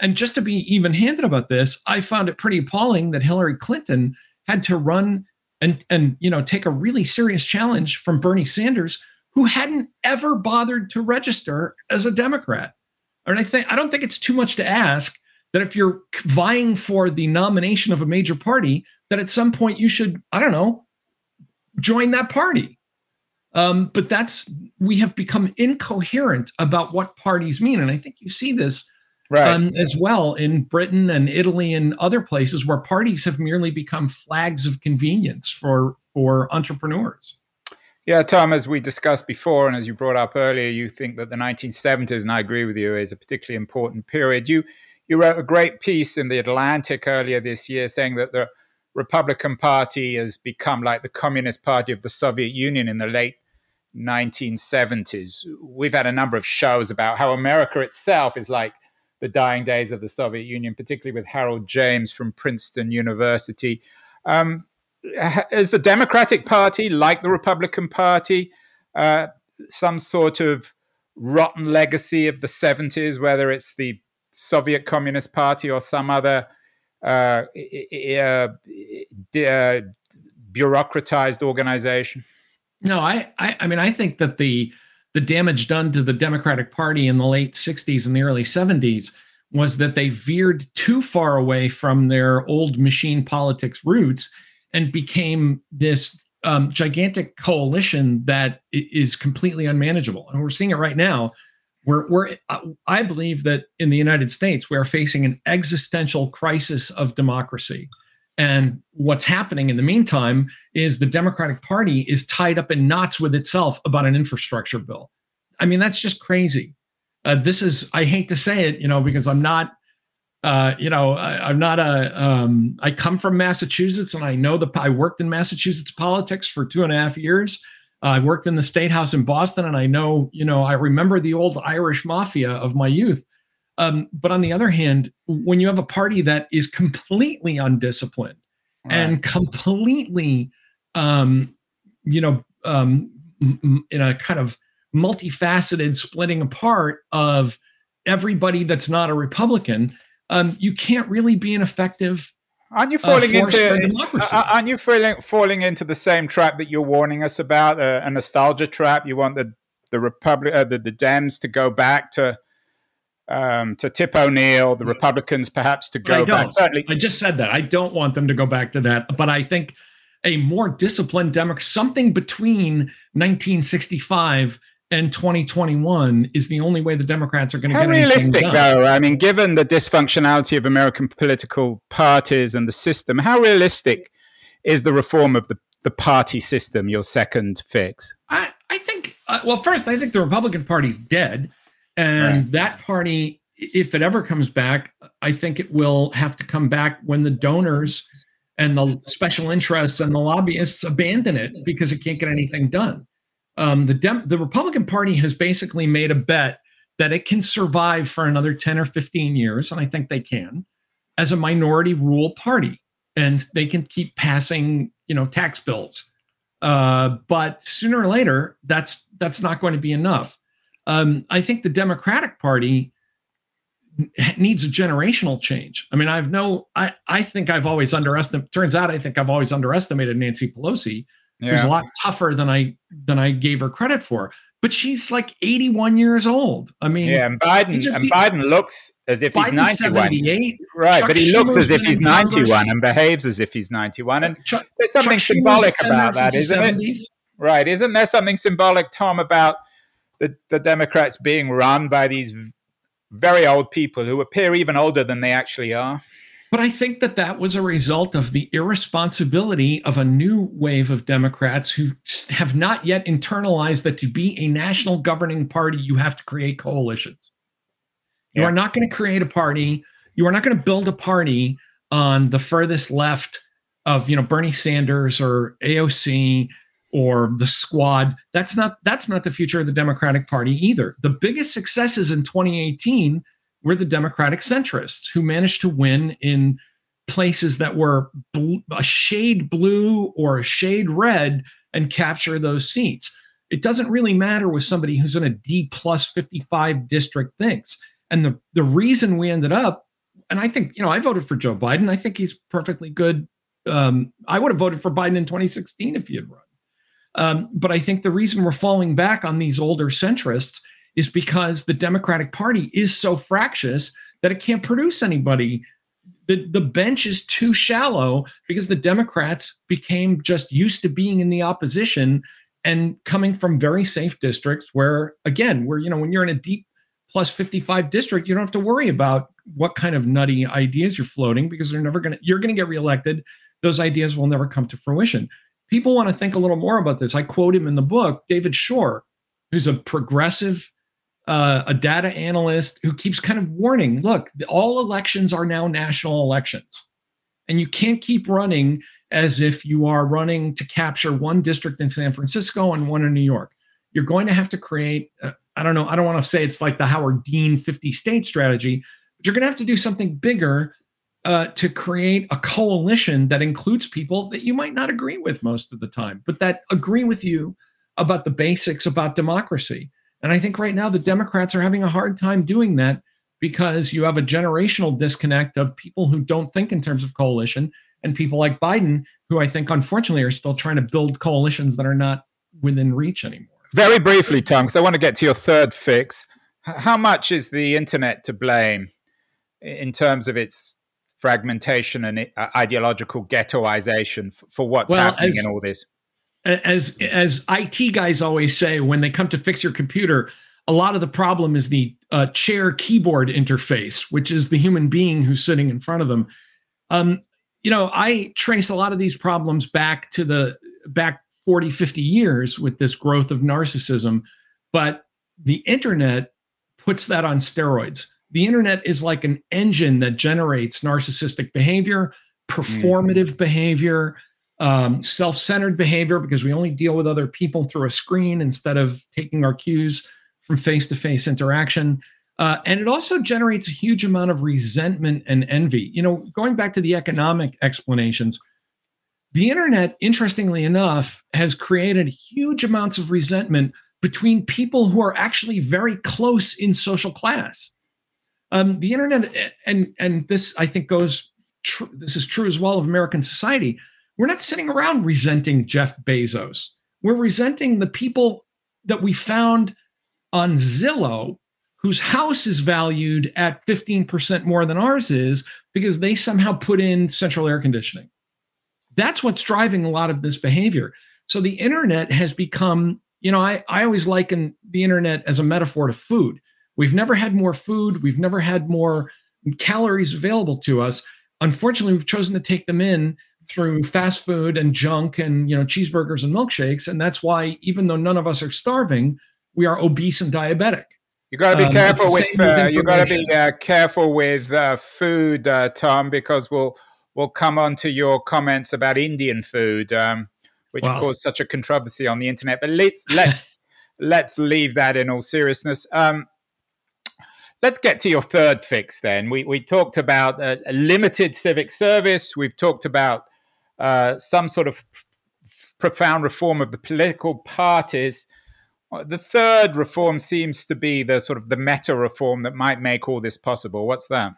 [0.00, 3.56] and just to be even handed about this, I found it pretty appalling that Hillary
[3.56, 4.14] Clinton
[4.48, 5.26] had to run
[5.60, 9.02] and and you know take a really serious challenge from Bernie Sanders,
[9.34, 12.74] who hadn't ever bothered to register as a Democrat.
[13.26, 15.18] And I think I don't think it's too much to ask
[15.52, 19.80] that if you're vying for the nomination of a major party, that at some point
[19.80, 20.84] you should, I don't know,
[21.80, 22.78] join that party.
[23.52, 28.30] Um, but that's we have become incoherent about what parties mean, and I think you
[28.30, 28.88] see this
[29.28, 29.48] right.
[29.48, 34.08] um, as well in Britain and Italy and other places where parties have merely become
[34.08, 37.39] flags of convenience for for entrepreneurs.
[38.06, 41.30] Yeah, Tom, as we discussed before, and as you brought up earlier, you think that
[41.30, 44.48] the 1970s, and I agree with you, is a particularly important period.
[44.48, 44.64] You
[45.06, 48.48] you wrote a great piece in the Atlantic earlier this year saying that the
[48.94, 53.34] Republican Party has become like the Communist Party of the Soviet Union in the late
[53.96, 55.44] 1970s.
[55.62, 58.74] We've had a number of shows about how America itself is like
[59.20, 63.82] the dying days of the Soviet Union, particularly with Harold James from Princeton University.
[64.24, 64.66] Um,
[65.02, 68.52] is the Democratic Party, like the Republican Party,
[68.94, 69.28] uh,
[69.68, 70.72] some sort of
[71.16, 74.00] rotten legacy of the 70s, whether it's the
[74.32, 76.46] Soviet Communist Party or some other
[77.02, 77.44] uh,
[77.92, 78.48] uh,
[79.36, 79.80] uh,
[80.52, 82.24] bureaucratized organization?
[82.82, 84.72] No, I, I, I mean, I think that the
[85.12, 89.12] the damage done to the Democratic Party in the late '60s and the early '70s
[89.52, 94.32] was that they veered too far away from their old machine politics roots
[94.72, 100.28] and became this um, gigantic coalition that is completely unmanageable.
[100.30, 101.32] And we're seeing it right now
[101.84, 102.36] we're, we're,
[102.86, 107.88] I believe that in the United States, we are facing an existential crisis of democracy.
[108.36, 113.18] And what's happening in the meantime is the Democratic Party is tied up in knots
[113.18, 115.10] with itself about an infrastructure bill.
[115.58, 116.74] I mean, that's just crazy.
[117.24, 119.72] Uh, this is, I hate to say it, you know, because I'm not,
[120.42, 124.56] uh, you know, I, am not a, um, I come from Massachusetts and I know
[124.56, 127.62] the, I worked in Massachusetts politics for two and a half years.
[128.02, 131.20] I worked in the State House in Boston, and I know, you know, I remember
[131.20, 133.26] the old Irish mafia of my youth.
[133.76, 138.38] Um, but on the other hand, when you have a party that is completely undisciplined
[138.86, 138.94] right.
[138.94, 140.50] and completely,
[140.94, 141.54] um,
[142.04, 143.12] you know, um,
[143.90, 144.58] in a kind of
[144.94, 147.58] multifaceted splitting apart of
[148.06, 149.96] everybody that's not a Republican,
[150.30, 152.32] um, you can't really be an effective
[152.72, 154.06] Aren't you uh, falling uh, into?
[154.32, 157.80] Uh, aren't you falling falling into the same trap that you're warning us about?
[157.80, 159.06] Uh, a nostalgia trap.
[159.06, 159.54] You want the
[159.90, 162.38] the Republic, uh, the, the Dems to go back to
[163.28, 166.50] um, to Tip O'Neill, the Republicans perhaps to go back.
[166.50, 167.52] Certainly, I just said that.
[167.52, 169.74] I don't want them to go back to that, but I think
[170.24, 172.78] a more disciplined Democrat, something between
[173.14, 174.60] 1965
[174.90, 177.84] and 2021 is the only way the Democrats are going to get.
[177.84, 183.18] How realistic though i mean given the dysfunctionality of american political parties and the system
[183.18, 184.10] how realistic
[184.64, 189.40] is the reform of the, the party system your second fix i, I think uh,
[189.44, 191.50] well first i think the republican party's dead
[191.96, 192.52] and right.
[192.52, 196.98] that party if it ever comes back i think it will have to come back
[197.04, 198.08] when the donors
[198.58, 203.06] and the special interests and the lobbyists abandon it because it can't get anything done
[203.56, 206.60] um, the Dem- the Republican Party has basically made a bet
[206.98, 210.66] that it can survive for another 10 or 15 years, and I think they can,
[211.16, 212.80] as a minority rule party,
[213.16, 216.10] and they can keep passing, you know, tax bills.
[216.62, 220.36] Uh, but sooner or later, that's that's not going to be enough.
[220.86, 222.92] Um, I think the Democratic Party
[224.36, 225.86] needs a generational change.
[225.92, 228.52] I mean, I've no, I I think I've always underestimated.
[228.52, 231.06] Turns out, I think I've always underestimated Nancy Pelosi
[231.40, 231.50] yeah.
[231.50, 234.32] who's a lot tougher than I than I gave her credit for.
[234.62, 236.70] But she's like 81 years old.
[236.82, 240.58] I mean, yeah, and Biden and Biden looks as if Biden's he's 91.
[240.76, 244.24] Right, Chuck but he looks as if he's 91 and behaves as if he's 91.
[244.24, 246.78] And Chuck, there's something Chuck symbolic about that, isn't 70s.
[246.78, 247.08] it?
[247.38, 249.56] Right, isn't there something symbolic, Tom, about
[250.18, 252.34] the, the Democrats being run by these
[253.10, 256.02] very old people who appear even older than they actually are?
[256.50, 260.90] But I think that that was a result of the irresponsibility of a new wave
[260.90, 261.92] of Democrats who
[262.30, 266.58] have not yet internalized that to be a national governing party, you have to create
[266.58, 267.30] coalitions.
[268.34, 268.42] Yeah.
[268.42, 269.84] You are not going to create a party.
[270.16, 271.56] You are not going to build a party
[271.92, 273.40] on the furthest left
[273.86, 276.48] of you know Bernie Sanders or AOC
[276.92, 278.16] or the squad.
[278.32, 280.96] That's not that's not the future of the Democratic Party either.
[281.02, 283.22] The biggest successes in 2018
[283.62, 286.58] were the Democratic centrists who managed to win in
[287.08, 291.42] places that were blue, a shade blue or a shade red
[291.72, 293.14] and capture those seats.
[293.50, 297.80] It doesn't really matter with somebody who's in a D plus 55 district thinks.
[298.10, 299.86] And the, the reason we ended up,
[300.30, 301.88] and I think, you know, I voted for Joe Biden.
[301.88, 303.26] I think he's perfectly good.
[303.66, 306.40] Um, I would have voted for Biden in 2016 if he had run.
[307.16, 310.60] Um, but I think the reason we're falling back on these older centrists
[310.96, 315.62] is because the Democratic Party is so fractious that it can't produce anybody
[316.30, 321.28] the, the bench is too shallow because the Democrats became just used to being in
[321.28, 322.22] the opposition
[322.62, 326.34] and coming from very safe districts where, again, where, you know, when you're in a
[326.34, 326.64] D
[327.10, 331.04] plus 55 district, you don't have to worry about what kind of nutty ideas you're
[331.04, 333.24] floating because they're never going to, you're going to get reelected.
[333.62, 335.28] Those ideas will never come to fruition.
[335.68, 337.16] People want to think a little more about this.
[337.16, 339.02] I quote him in the book, David Shor,
[339.50, 340.70] who's a progressive
[341.30, 346.24] uh, a data analyst who keeps kind of warning look, all elections are now national
[346.24, 346.84] elections.
[347.46, 351.88] And you can't keep running as if you are running to capture one district in
[351.88, 353.52] San Francisco and one in New York.
[353.92, 356.42] You're going to have to create, uh, I don't know, I don't want to say
[356.42, 358.82] it's like the Howard Dean 50 state strategy,
[359.16, 360.74] but you're going to have to do something bigger
[361.24, 365.72] uh, to create a coalition that includes people that you might not agree with most
[365.72, 367.54] of the time, but that agree with you
[367.98, 369.92] about the basics about democracy.
[370.22, 373.02] And I think right now the Democrats are having a hard time doing that
[373.40, 377.72] because you have a generational disconnect of people who don't think in terms of coalition
[378.02, 381.86] and people like Biden, who I think unfortunately are still trying to build coalitions that
[381.86, 382.24] are not
[382.60, 383.56] within reach anymore.
[383.72, 386.26] Very briefly, Tom, because I want to get to your third fix.
[386.62, 388.90] How much is the internet to blame
[389.62, 390.74] in terms of its
[391.18, 395.84] fragmentation and ideological ghettoization for what's well, happening as, in all this?
[396.44, 400.30] As as IT guys always say when they come to fix your computer,
[400.66, 404.88] a lot of the problem is the uh, chair keyboard interface, which is the human
[404.88, 406.26] being who's sitting in front of them.
[406.90, 407.22] Um,
[407.62, 412.00] you know, I trace a lot of these problems back to the back 40, 50
[412.00, 414.22] years with this growth of narcissism,
[414.72, 415.04] but
[415.42, 416.32] the internet
[416.78, 418.06] puts that on steroids.
[418.30, 422.12] The internet is like an engine that generates narcissistic behavior,
[422.48, 423.36] performative mm-hmm.
[423.36, 424.16] behavior,
[424.60, 428.76] um, self centered behavior because we only deal with other people through a screen instead
[428.76, 430.06] of taking our cues
[430.42, 432.00] from face to face interaction.
[432.38, 435.90] Uh, and it also generates a huge amount of resentment and envy.
[435.92, 438.38] You know, going back to the economic explanations,
[439.32, 445.60] the internet, interestingly enough, has created huge amounts of resentment between people who are actually
[445.60, 447.76] very close in social class.
[448.52, 451.30] Um, the internet, and and this I think goes.
[451.62, 453.78] Tr- this is true as well of American society.
[454.20, 456.72] We're not sitting around resenting Jeff Bezos.
[457.02, 458.44] We're resenting the people
[458.84, 459.74] that we found
[460.30, 461.38] on Zillow
[461.76, 467.08] whose house is valued at 15% more than ours is because they somehow put in
[467.08, 468.10] central air conditioning.
[468.94, 470.92] That's what's driving a lot of this behavior.
[471.26, 475.42] So the internet has become, you know, I, I always liken the internet as a
[475.42, 476.40] metaphor to food.
[476.76, 479.10] We've never had more food, we've never had more
[479.58, 481.06] calories available to us.
[481.40, 483.16] Unfortunately, we've chosen to take them in
[483.50, 487.86] through fast food and junk and you know cheeseburgers and milkshakes and that's why even
[487.86, 489.18] though none of us are starving
[489.54, 490.84] we are obese and diabetic
[491.30, 494.52] you got to be um, careful with, uh, you got to be uh, careful with
[494.52, 496.76] uh, food uh, tom because we'll
[497.14, 500.28] we'll come on to your comments about indian food um,
[500.70, 501.00] which wow.
[501.00, 503.58] caused such a controversy on the internet but let's let's
[503.98, 506.26] let's leave that in all seriousness um,
[507.62, 509.28] let's get to your third fix then.
[509.28, 512.34] We, we talked about a limited civic service.
[512.34, 513.24] We've talked about
[513.80, 514.84] uh, some sort of
[515.78, 518.26] profound reform of the political parties.
[519.06, 523.08] The third reform seems to be the sort of the meta reform that might make
[523.08, 523.86] all this possible.
[523.86, 524.34] What's that?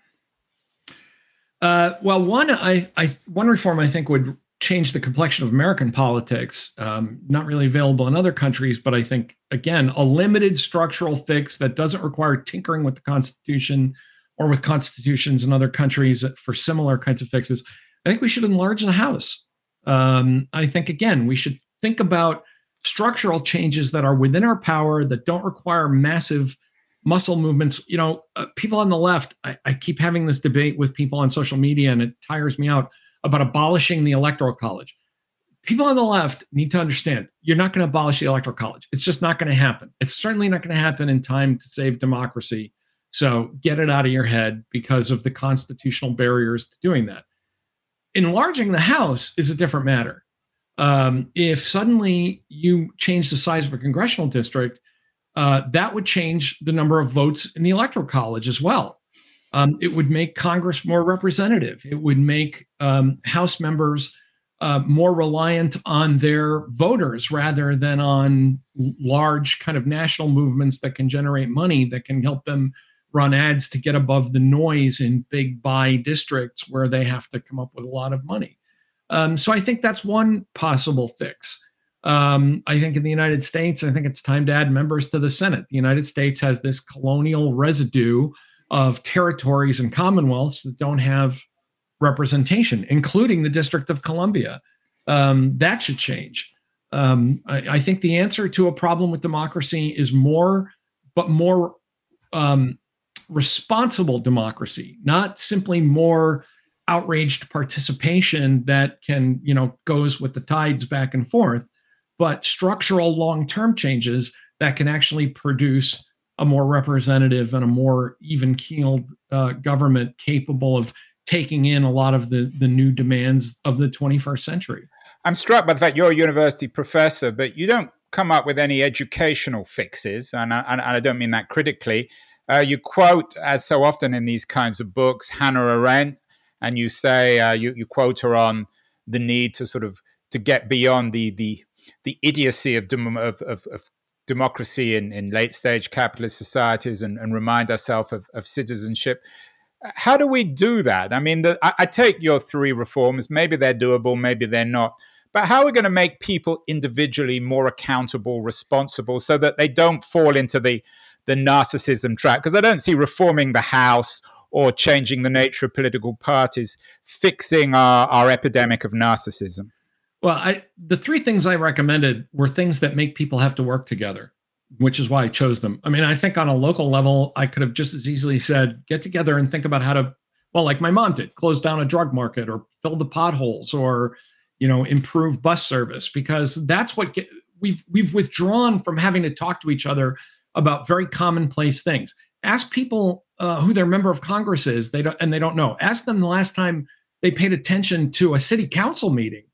[1.61, 5.90] Uh, well, one I, I one reform I think would change the complexion of American
[5.90, 6.72] politics.
[6.78, 11.59] Um, not really available in other countries, but I think again a limited structural fix
[11.59, 13.95] that doesn't require tinkering with the Constitution
[14.38, 17.66] or with constitutions in other countries for similar kinds of fixes.
[18.05, 19.46] I think we should enlarge the House.
[19.86, 22.44] Um, I think, again, we should think about
[22.84, 26.57] structural changes that are within our power that don't require massive
[27.05, 27.88] muscle movements.
[27.88, 31.18] You know, uh, people on the left, I, I keep having this debate with people
[31.18, 32.90] on social media and it tires me out
[33.24, 34.96] about abolishing the electoral college.
[35.64, 38.88] People on the left need to understand you're not going to abolish the electoral college.
[38.92, 39.92] It's just not going to happen.
[40.00, 42.72] It's certainly not going to happen in time to save democracy.
[43.11, 47.24] So get it out of your head because of the constitutional barriers to doing that
[48.15, 50.25] enlarging the house is a different matter.
[50.79, 54.81] Um, if suddenly you change the size of a congressional district,
[55.37, 59.01] uh, that would change the number of votes in the electoral college as well.
[59.55, 61.83] Um, it would make Congress more representative.
[61.85, 64.17] It would make um, House members
[64.63, 70.95] uh, more reliant on their voters rather than on large kind of national movements that
[70.95, 72.73] can generate money that can help them
[73.13, 77.41] run ads to get above the noise in big buy districts where they have to
[77.41, 78.59] come up with a lot of money.
[79.11, 81.63] Um, so I think that's one possible fix.
[82.05, 85.19] Um, I think in the United States, I think it's time to add members to
[85.19, 85.67] the Senate.
[85.71, 88.31] The United States has this colonial residue
[88.71, 91.43] of territories and commonwealths that don't have
[92.01, 94.61] representation, including the District of Columbia.
[95.07, 96.53] Um, that should change.
[96.91, 100.71] Um, I, I, think the answer to a problem with democracy is more,
[101.15, 101.75] but more
[102.35, 102.79] um,
[103.33, 106.45] responsible democracy, not simply more
[106.89, 111.66] outraged participation that can, you know, goes with the tides back and forth,
[112.18, 116.09] but structural long-term changes that can actually produce
[116.39, 120.93] a more representative and a more even-keeled uh, government capable of
[121.26, 124.89] taking in a lot of the the new demands of the 21st century.
[125.24, 128.59] I'm struck by the fact you're a university professor, but you don't come up with
[128.59, 132.11] any educational fixes, and I, and I don't mean that critically.
[132.53, 136.18] Uh, you quote, as so often in these kinds of books, Hannah Arendt,
[136.61, 138.66] and you say uh, you, you quote her on
[139.07, 140.00] the need to sort of
[140.30, 141.64] to get beyond the the
[142.05, 143.90] the idiocy of, dem- of, of, of
[144.26, 149.20] democracy in, in late stage capitalist societies and, and remind ourselves of, of, citizenship.
[149.96, 151.12] How do we do that?
[151.12, 153.28] I mean, the, I, I, take your three reforms.
[153.28, 154.94] Maybe they're doable, maybe they're not.
[155.32, 159.66] But how are we going to make people individually more accountable, responsible, so that they
[159.66, 160.84] don't fall into the
[161.27, 162.41] the narcissism trap?
[162.41, 167.75] Because I don't see reforming the House or changing the nature of political parties fixing
[167.75, 169.70] our, our epidemic of narcissism.
[170.23, 173.87] Well, I, the three things I recommended were things that make people have to work
[173.87, 174.33] together,
[174.79, 175.81] which is why I chose them.
[175.83, 178.85] I mean, I think on a local level, I could have just as easily said,
[178.87, 180.14] get together and think about how to,
[180.55, 184.16] well, like my mom did, close down a drug market or fill the potholes or,
[184.61, 189.31] you know, improve bus service because that's what get, we've we've withdrawn from having to
[189.31, 190.16] talk to each other
[190.55, 192.14] about very commonplace things.
[192.42, 195.76] Ask people uh, who their member of Congress is, they don't, and they don't know.
[195.80, 196.86] Ask them the last time
[197.22, 199.44] they paid attention to a city council meeting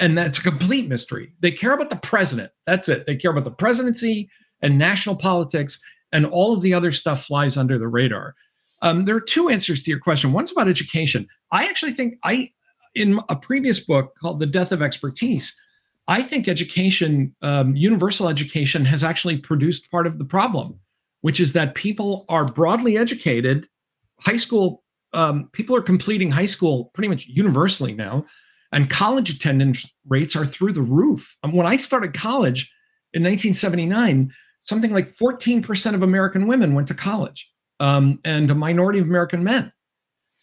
[0.00, 1.32] and that's a complete mystery.
[1.40, 2.52] They care about the president.
[2.66, 3.06] That's it.
[3.06, 4.28] They care about the presidency
[4.60, 5.80] and national politics,
[6.12, 8.34] and all of the other stuff flies under the radar.
[8.82, 10.32] Um, there are two answers to your question.
[10.32, 11.26] One's about education.
[11.52, 12.50] I actually think I,
[12.94, 15.58] in a previous book called "The Death of Expertise,"
[16.06, 20.78] I think education, um, universal education, has actually produced part of the problem,
[21.22, 23.68] which is that people are broadly educated.
[24.20, 24.82] High school
[25.12, 28.24] um, people are completing high school pretty much universally now
[28.74, 31.36] and college attendance rates are through the roof.
[31.44, 32.72] Um, when I started college
[33.12, 38.98] in 1979, something like 14% of American women went to college um, and a minority
[38.98, 39.72] of American men.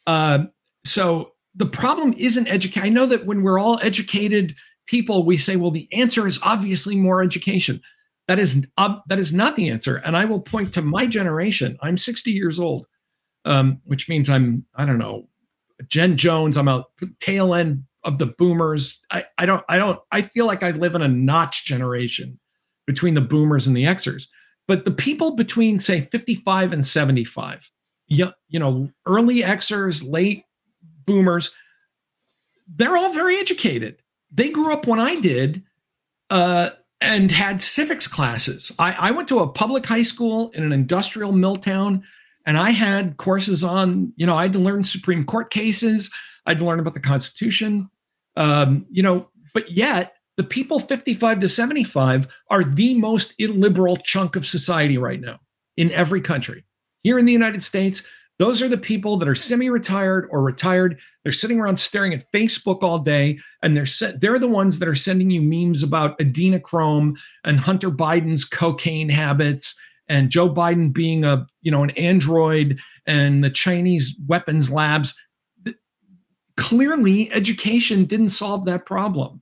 [0.07, 0.45] Uh,
[0.85, 2.83] so the problem isn't education.
[2.83, 4.55] I know that when we're all educated
[4.91, 7.81] people, we say, well, the answer is obviously more education.
[8.27, 9.97] That is uh, that is not the answer.
[9.97, 11.77] And I will point to my generation.
[11.81, 12.85] I'm 60 years old,
[13.45, 15.27] um, which means I'm I don't know
[15.87, 16.57] Gen Jones.
[16.57, 16.85] I'm a
[17.19, 19.03] tail end of the boomers.
[19.09, 22.39] I, I don't I don't I feel like I live in a notch generation
[22.85, 24.27] between the boomers and the Xers.
[24.67, 27.71] But the people between say 55 and 75,
[28.07, 30.45] you, you know, early Xers, late
[31.05, 31.51] boomers,
[32.73, 34.00] they're all very educated.
[34.31, 35.63] They grew up when I did
[36.29, 38.71] uh, and had civics classes.
[38.79, 42.03] I, I went to a public high school in an industrial mill town,
[42.45, 46.11] and I had courses on, you know, I had to learn Supreme Court cases.
[46.45, 47.89] I had to learn about the Constitution.
[48.37, 54.35] Um, you know, but yet the people 55 to 75 are the most illiberal chunk
[54.35, 55.39] of society right now
[55.77, 56.63] in every country.
[57.03, 58.05] Here in the United States,
[58.41, 60.99] those are the people that are semi-retired or retired.
[61.21, 64.89] They're sitting around staring at Facebook all day, and they're se- they're the ones that
[64.89, 69.79] are sending you memes about adrenochrome and Hunter Biden's cocaine habits
[70.09, 75.15] and Joe Biden being a you know an android and the Chinese weapons labs
[76.57, 79.39] clearly education didn't solve that problem.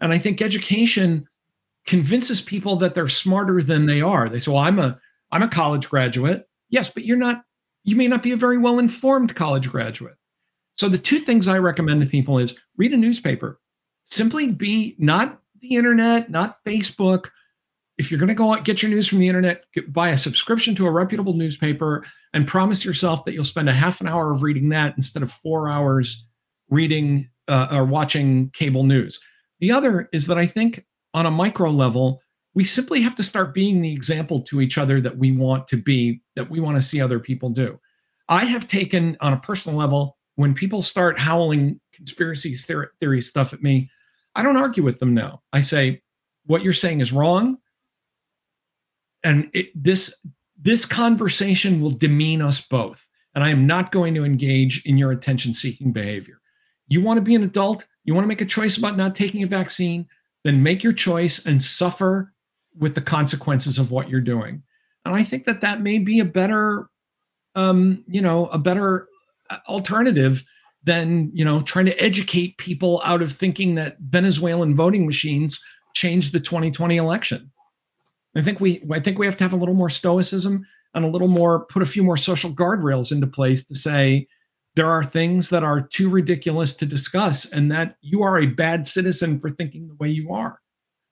[0.00, 1.24] And I think education
[1.86, 4.28] convinces people that they're smarter than they are.
[4.28, 4.98] They say, "Well, I'm a
[5.30, 7.44] I'm a college graduate." Yes, but you're not
[7.84, 10.16] you may not be a very well informed college graduate.
[10.74, 13.60] So the two things I recommend to people is read a newspaper.
[14.04, 17.30] Simply be not the internet, not Facebook.
[17.98, 20.18] If you're going to go out, get your news from the internet, get, buy a
[20.18, 24.32] subscription to a reputable newspaper and promise yourself that you'll spend a half an hour
[24.32, 26.26] of reading that instead of 4 hours
[26.70, 29.20] reading uh, or watching cable news.
[29.58, 32.22] The other is that I think on a micro level,
[32.54, 35.76] we simply have to start being the example to each other that we want to
[35.76, 37.78] be, that we want to see other people do.
[38.28, 42.54] I have taken on a personal level, when people start howling conspiracy
[42.98, 43.90] theory stuff at me,
[44.34, 45.42] I don't argue with them now.
[45.52, 46.00] I say,
[46.46, 47.58] what you're saying is wrong.
[49.22, 50.14] And it, this
[50.58, 53.06] this conversation will demean us both.
[53.34, 56.40] And I am not going to engage in your attention seeking behavior.
[56.88, 59.42] You want to be an adult, you want to make a choice about not taking
[59.42, 60.08] a vaccine,
[60.44, 62.32] then make your choice and suffer
[62.78, 64.62] with the consequences of what you're doing.
[65.04, 66.88] And I think that that may be a better,
[67.54, 69.08] um, you know, a better
[69.48, 70.44] uh, alternative
[70.84, 75.62] than you know trying to educate people out of thinking that Venezuelan voting machines
[75.94, 77.50] changed the 2020 election.
[78.36, 81.08] I think we I think we have to have a little more stoicism and a
[81.08, 84.26] little more put a few more social guardrails into place to say
[84.76, 88.86] there are things that are too ridiculous to discuss and that you are a bad
[88.86, 90.60] citizen for thinking the way you are.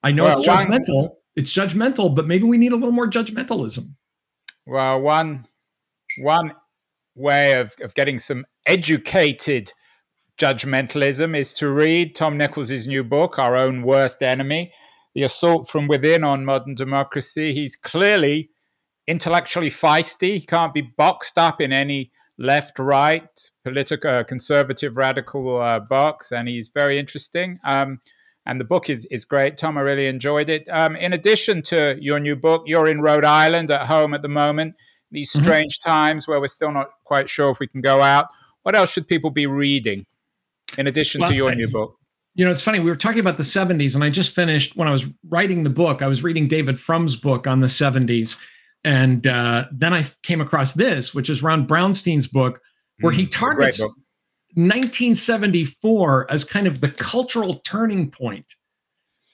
[0.02, 1.16] I know well, it's judgmental.
[1.38, 3.94] It's judgmental, but maybe we need a little more judgmentalism.
[4.66, 5.46] Well, one
[6.22, 6.52] one
[7.14, 9.72] way of, of getting some educated
[10.36, 14.72] judgmentalism is to read Tom Nichols' new book, Our Own Worst Enemy
[15.14, 17.52] The Assault from Within on Modern Democracy.
[17.52, 18.50] He's clearly
[19.06, 20.34] intellectually feisty.
[20.34, 26.32] He can't be boxed up in any left right political uh, conservative radical uh, box
[26.32, 28.00] and he's very interesting um,
[28.48, 31.96] and the book is is great tom i really enjoyed it um, in addition to
[32.00, 34.74] your new book you're in rhode island at home at the moment
[35.12, 35.42] these mm-hmm.
[35.44, 35.90] strange mm-hmm.
[35.90, 38.26] times where we're still not quite sure if we can go out
[38.62, 40.04] what else should people be reading
[40.76, 41.96] in addition well, to your new book?
[42.34, 42.78] You know, it's funny.
[42.80, 45.70] We were talking about the 70s, and I just finished when I was writing the
[45.70, 48.38] book, I was reading David Frum's book on the 70s.
[48.84, 52.60] And uh, then I came across this, which is Ron Brownstein's book,
[53.00, 53.82] where he mm, targets
[54.58, 58.54] 1974 as kind of the cultural turning point.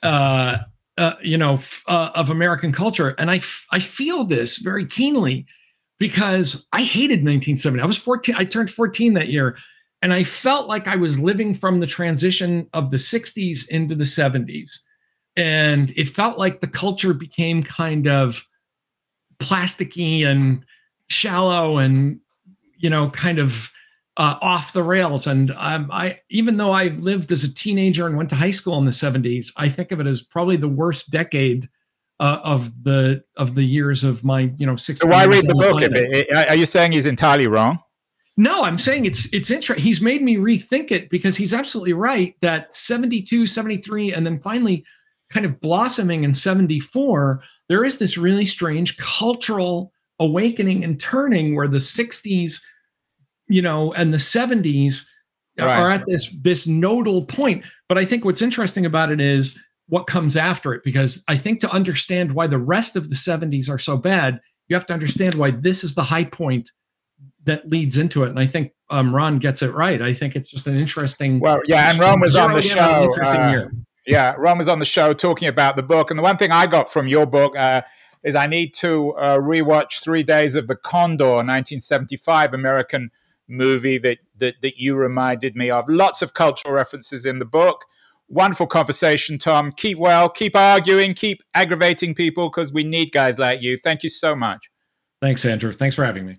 [0.02, 0.58] Uh,
[0.96, 1.58] uh, you know,
[1.88, 3.16] uh, of American culture.
[3.18, 5.44] And I, f- I feel this very keenly
[5.98, 7.82] because I hated 1970.
[7.82, 8.36] I was 14.
[8.36, 9.56] I turned 14 that year.
[10.02, 14.04] And I felt like I was living from the transition of the 60s into the
[14.04, 14.78] 70s.
[15.34, 18.46] And it felt like the culture became kind of
[19.38, 20.64] plasticky and
[21.08, 22.20] shallow and,
[22.76, 23.72] you know, kind of
[24.16, 25.26] uh, off the rails.
[25.26, 28.78] And um, I, even though I lived as a teenager and went to high school
[28.78, 31.68] in the 70s, I think of it as probably the worst decade
[32.20, 34.76] uh, of the of the years of my you know.
[34.76, 35.82] So why read the book?
[35.82, 37.80] If it, are you saying he's entirely wrong?
[38.36, 39.84] No, I'm saying it's it's interesting.
[39.84, 44.84] He's made me rethink it because he's absolutely right that 72, 73, and then finally
[45.30, 51.66] kind of blossoming in 74, there is this really strange cultural awakening and turning where
[51.66, 52.62] the 60s,
[53.48, 55.02] you know, and the 70s
[55.58, 55.78] right.
[55.78, 57.64] are at this this nodal point.
[57.88, 61.60] But I think what's interesting about it is what comes after it because I think
[61.60, 65.34] to understand why the rest of the 70s are so bad, you have to understand
[65.34, 66.70] why this is the high point
[67.44, 68.30] that leads into it.
[68.30, 70.00] And I think um, Ron gets it right.
[70.00, 71.40] I think it's just an interesting.
[71.40, 73.14] Well, yeah, and Ron was on the show.
[73.22, 73.66] Uh,
[74.06, 76.10] yeah, Ron was on the show talking about the book.
[76.10, 77.82] And the one thing I got from your book uh,
[78.22, 83.10] is I need to uh, rewatch Three Days of the Condor, 1975 American
[83.48, 85.88] movie that, that that you reminded me of.
[85.88, 87.84] Lots of cultural references in the book.
[88.28, 89.72] Wonderful conversation, Tom.
[89.72, 93.78] Keep well, keep arguing, keep aggravating people because we need guys like you.
[93.82, 94.70] Thank you so much.
[95.20, 95.72] Thanks, Andrew.
[95.72, 96.38] Thanks for having me.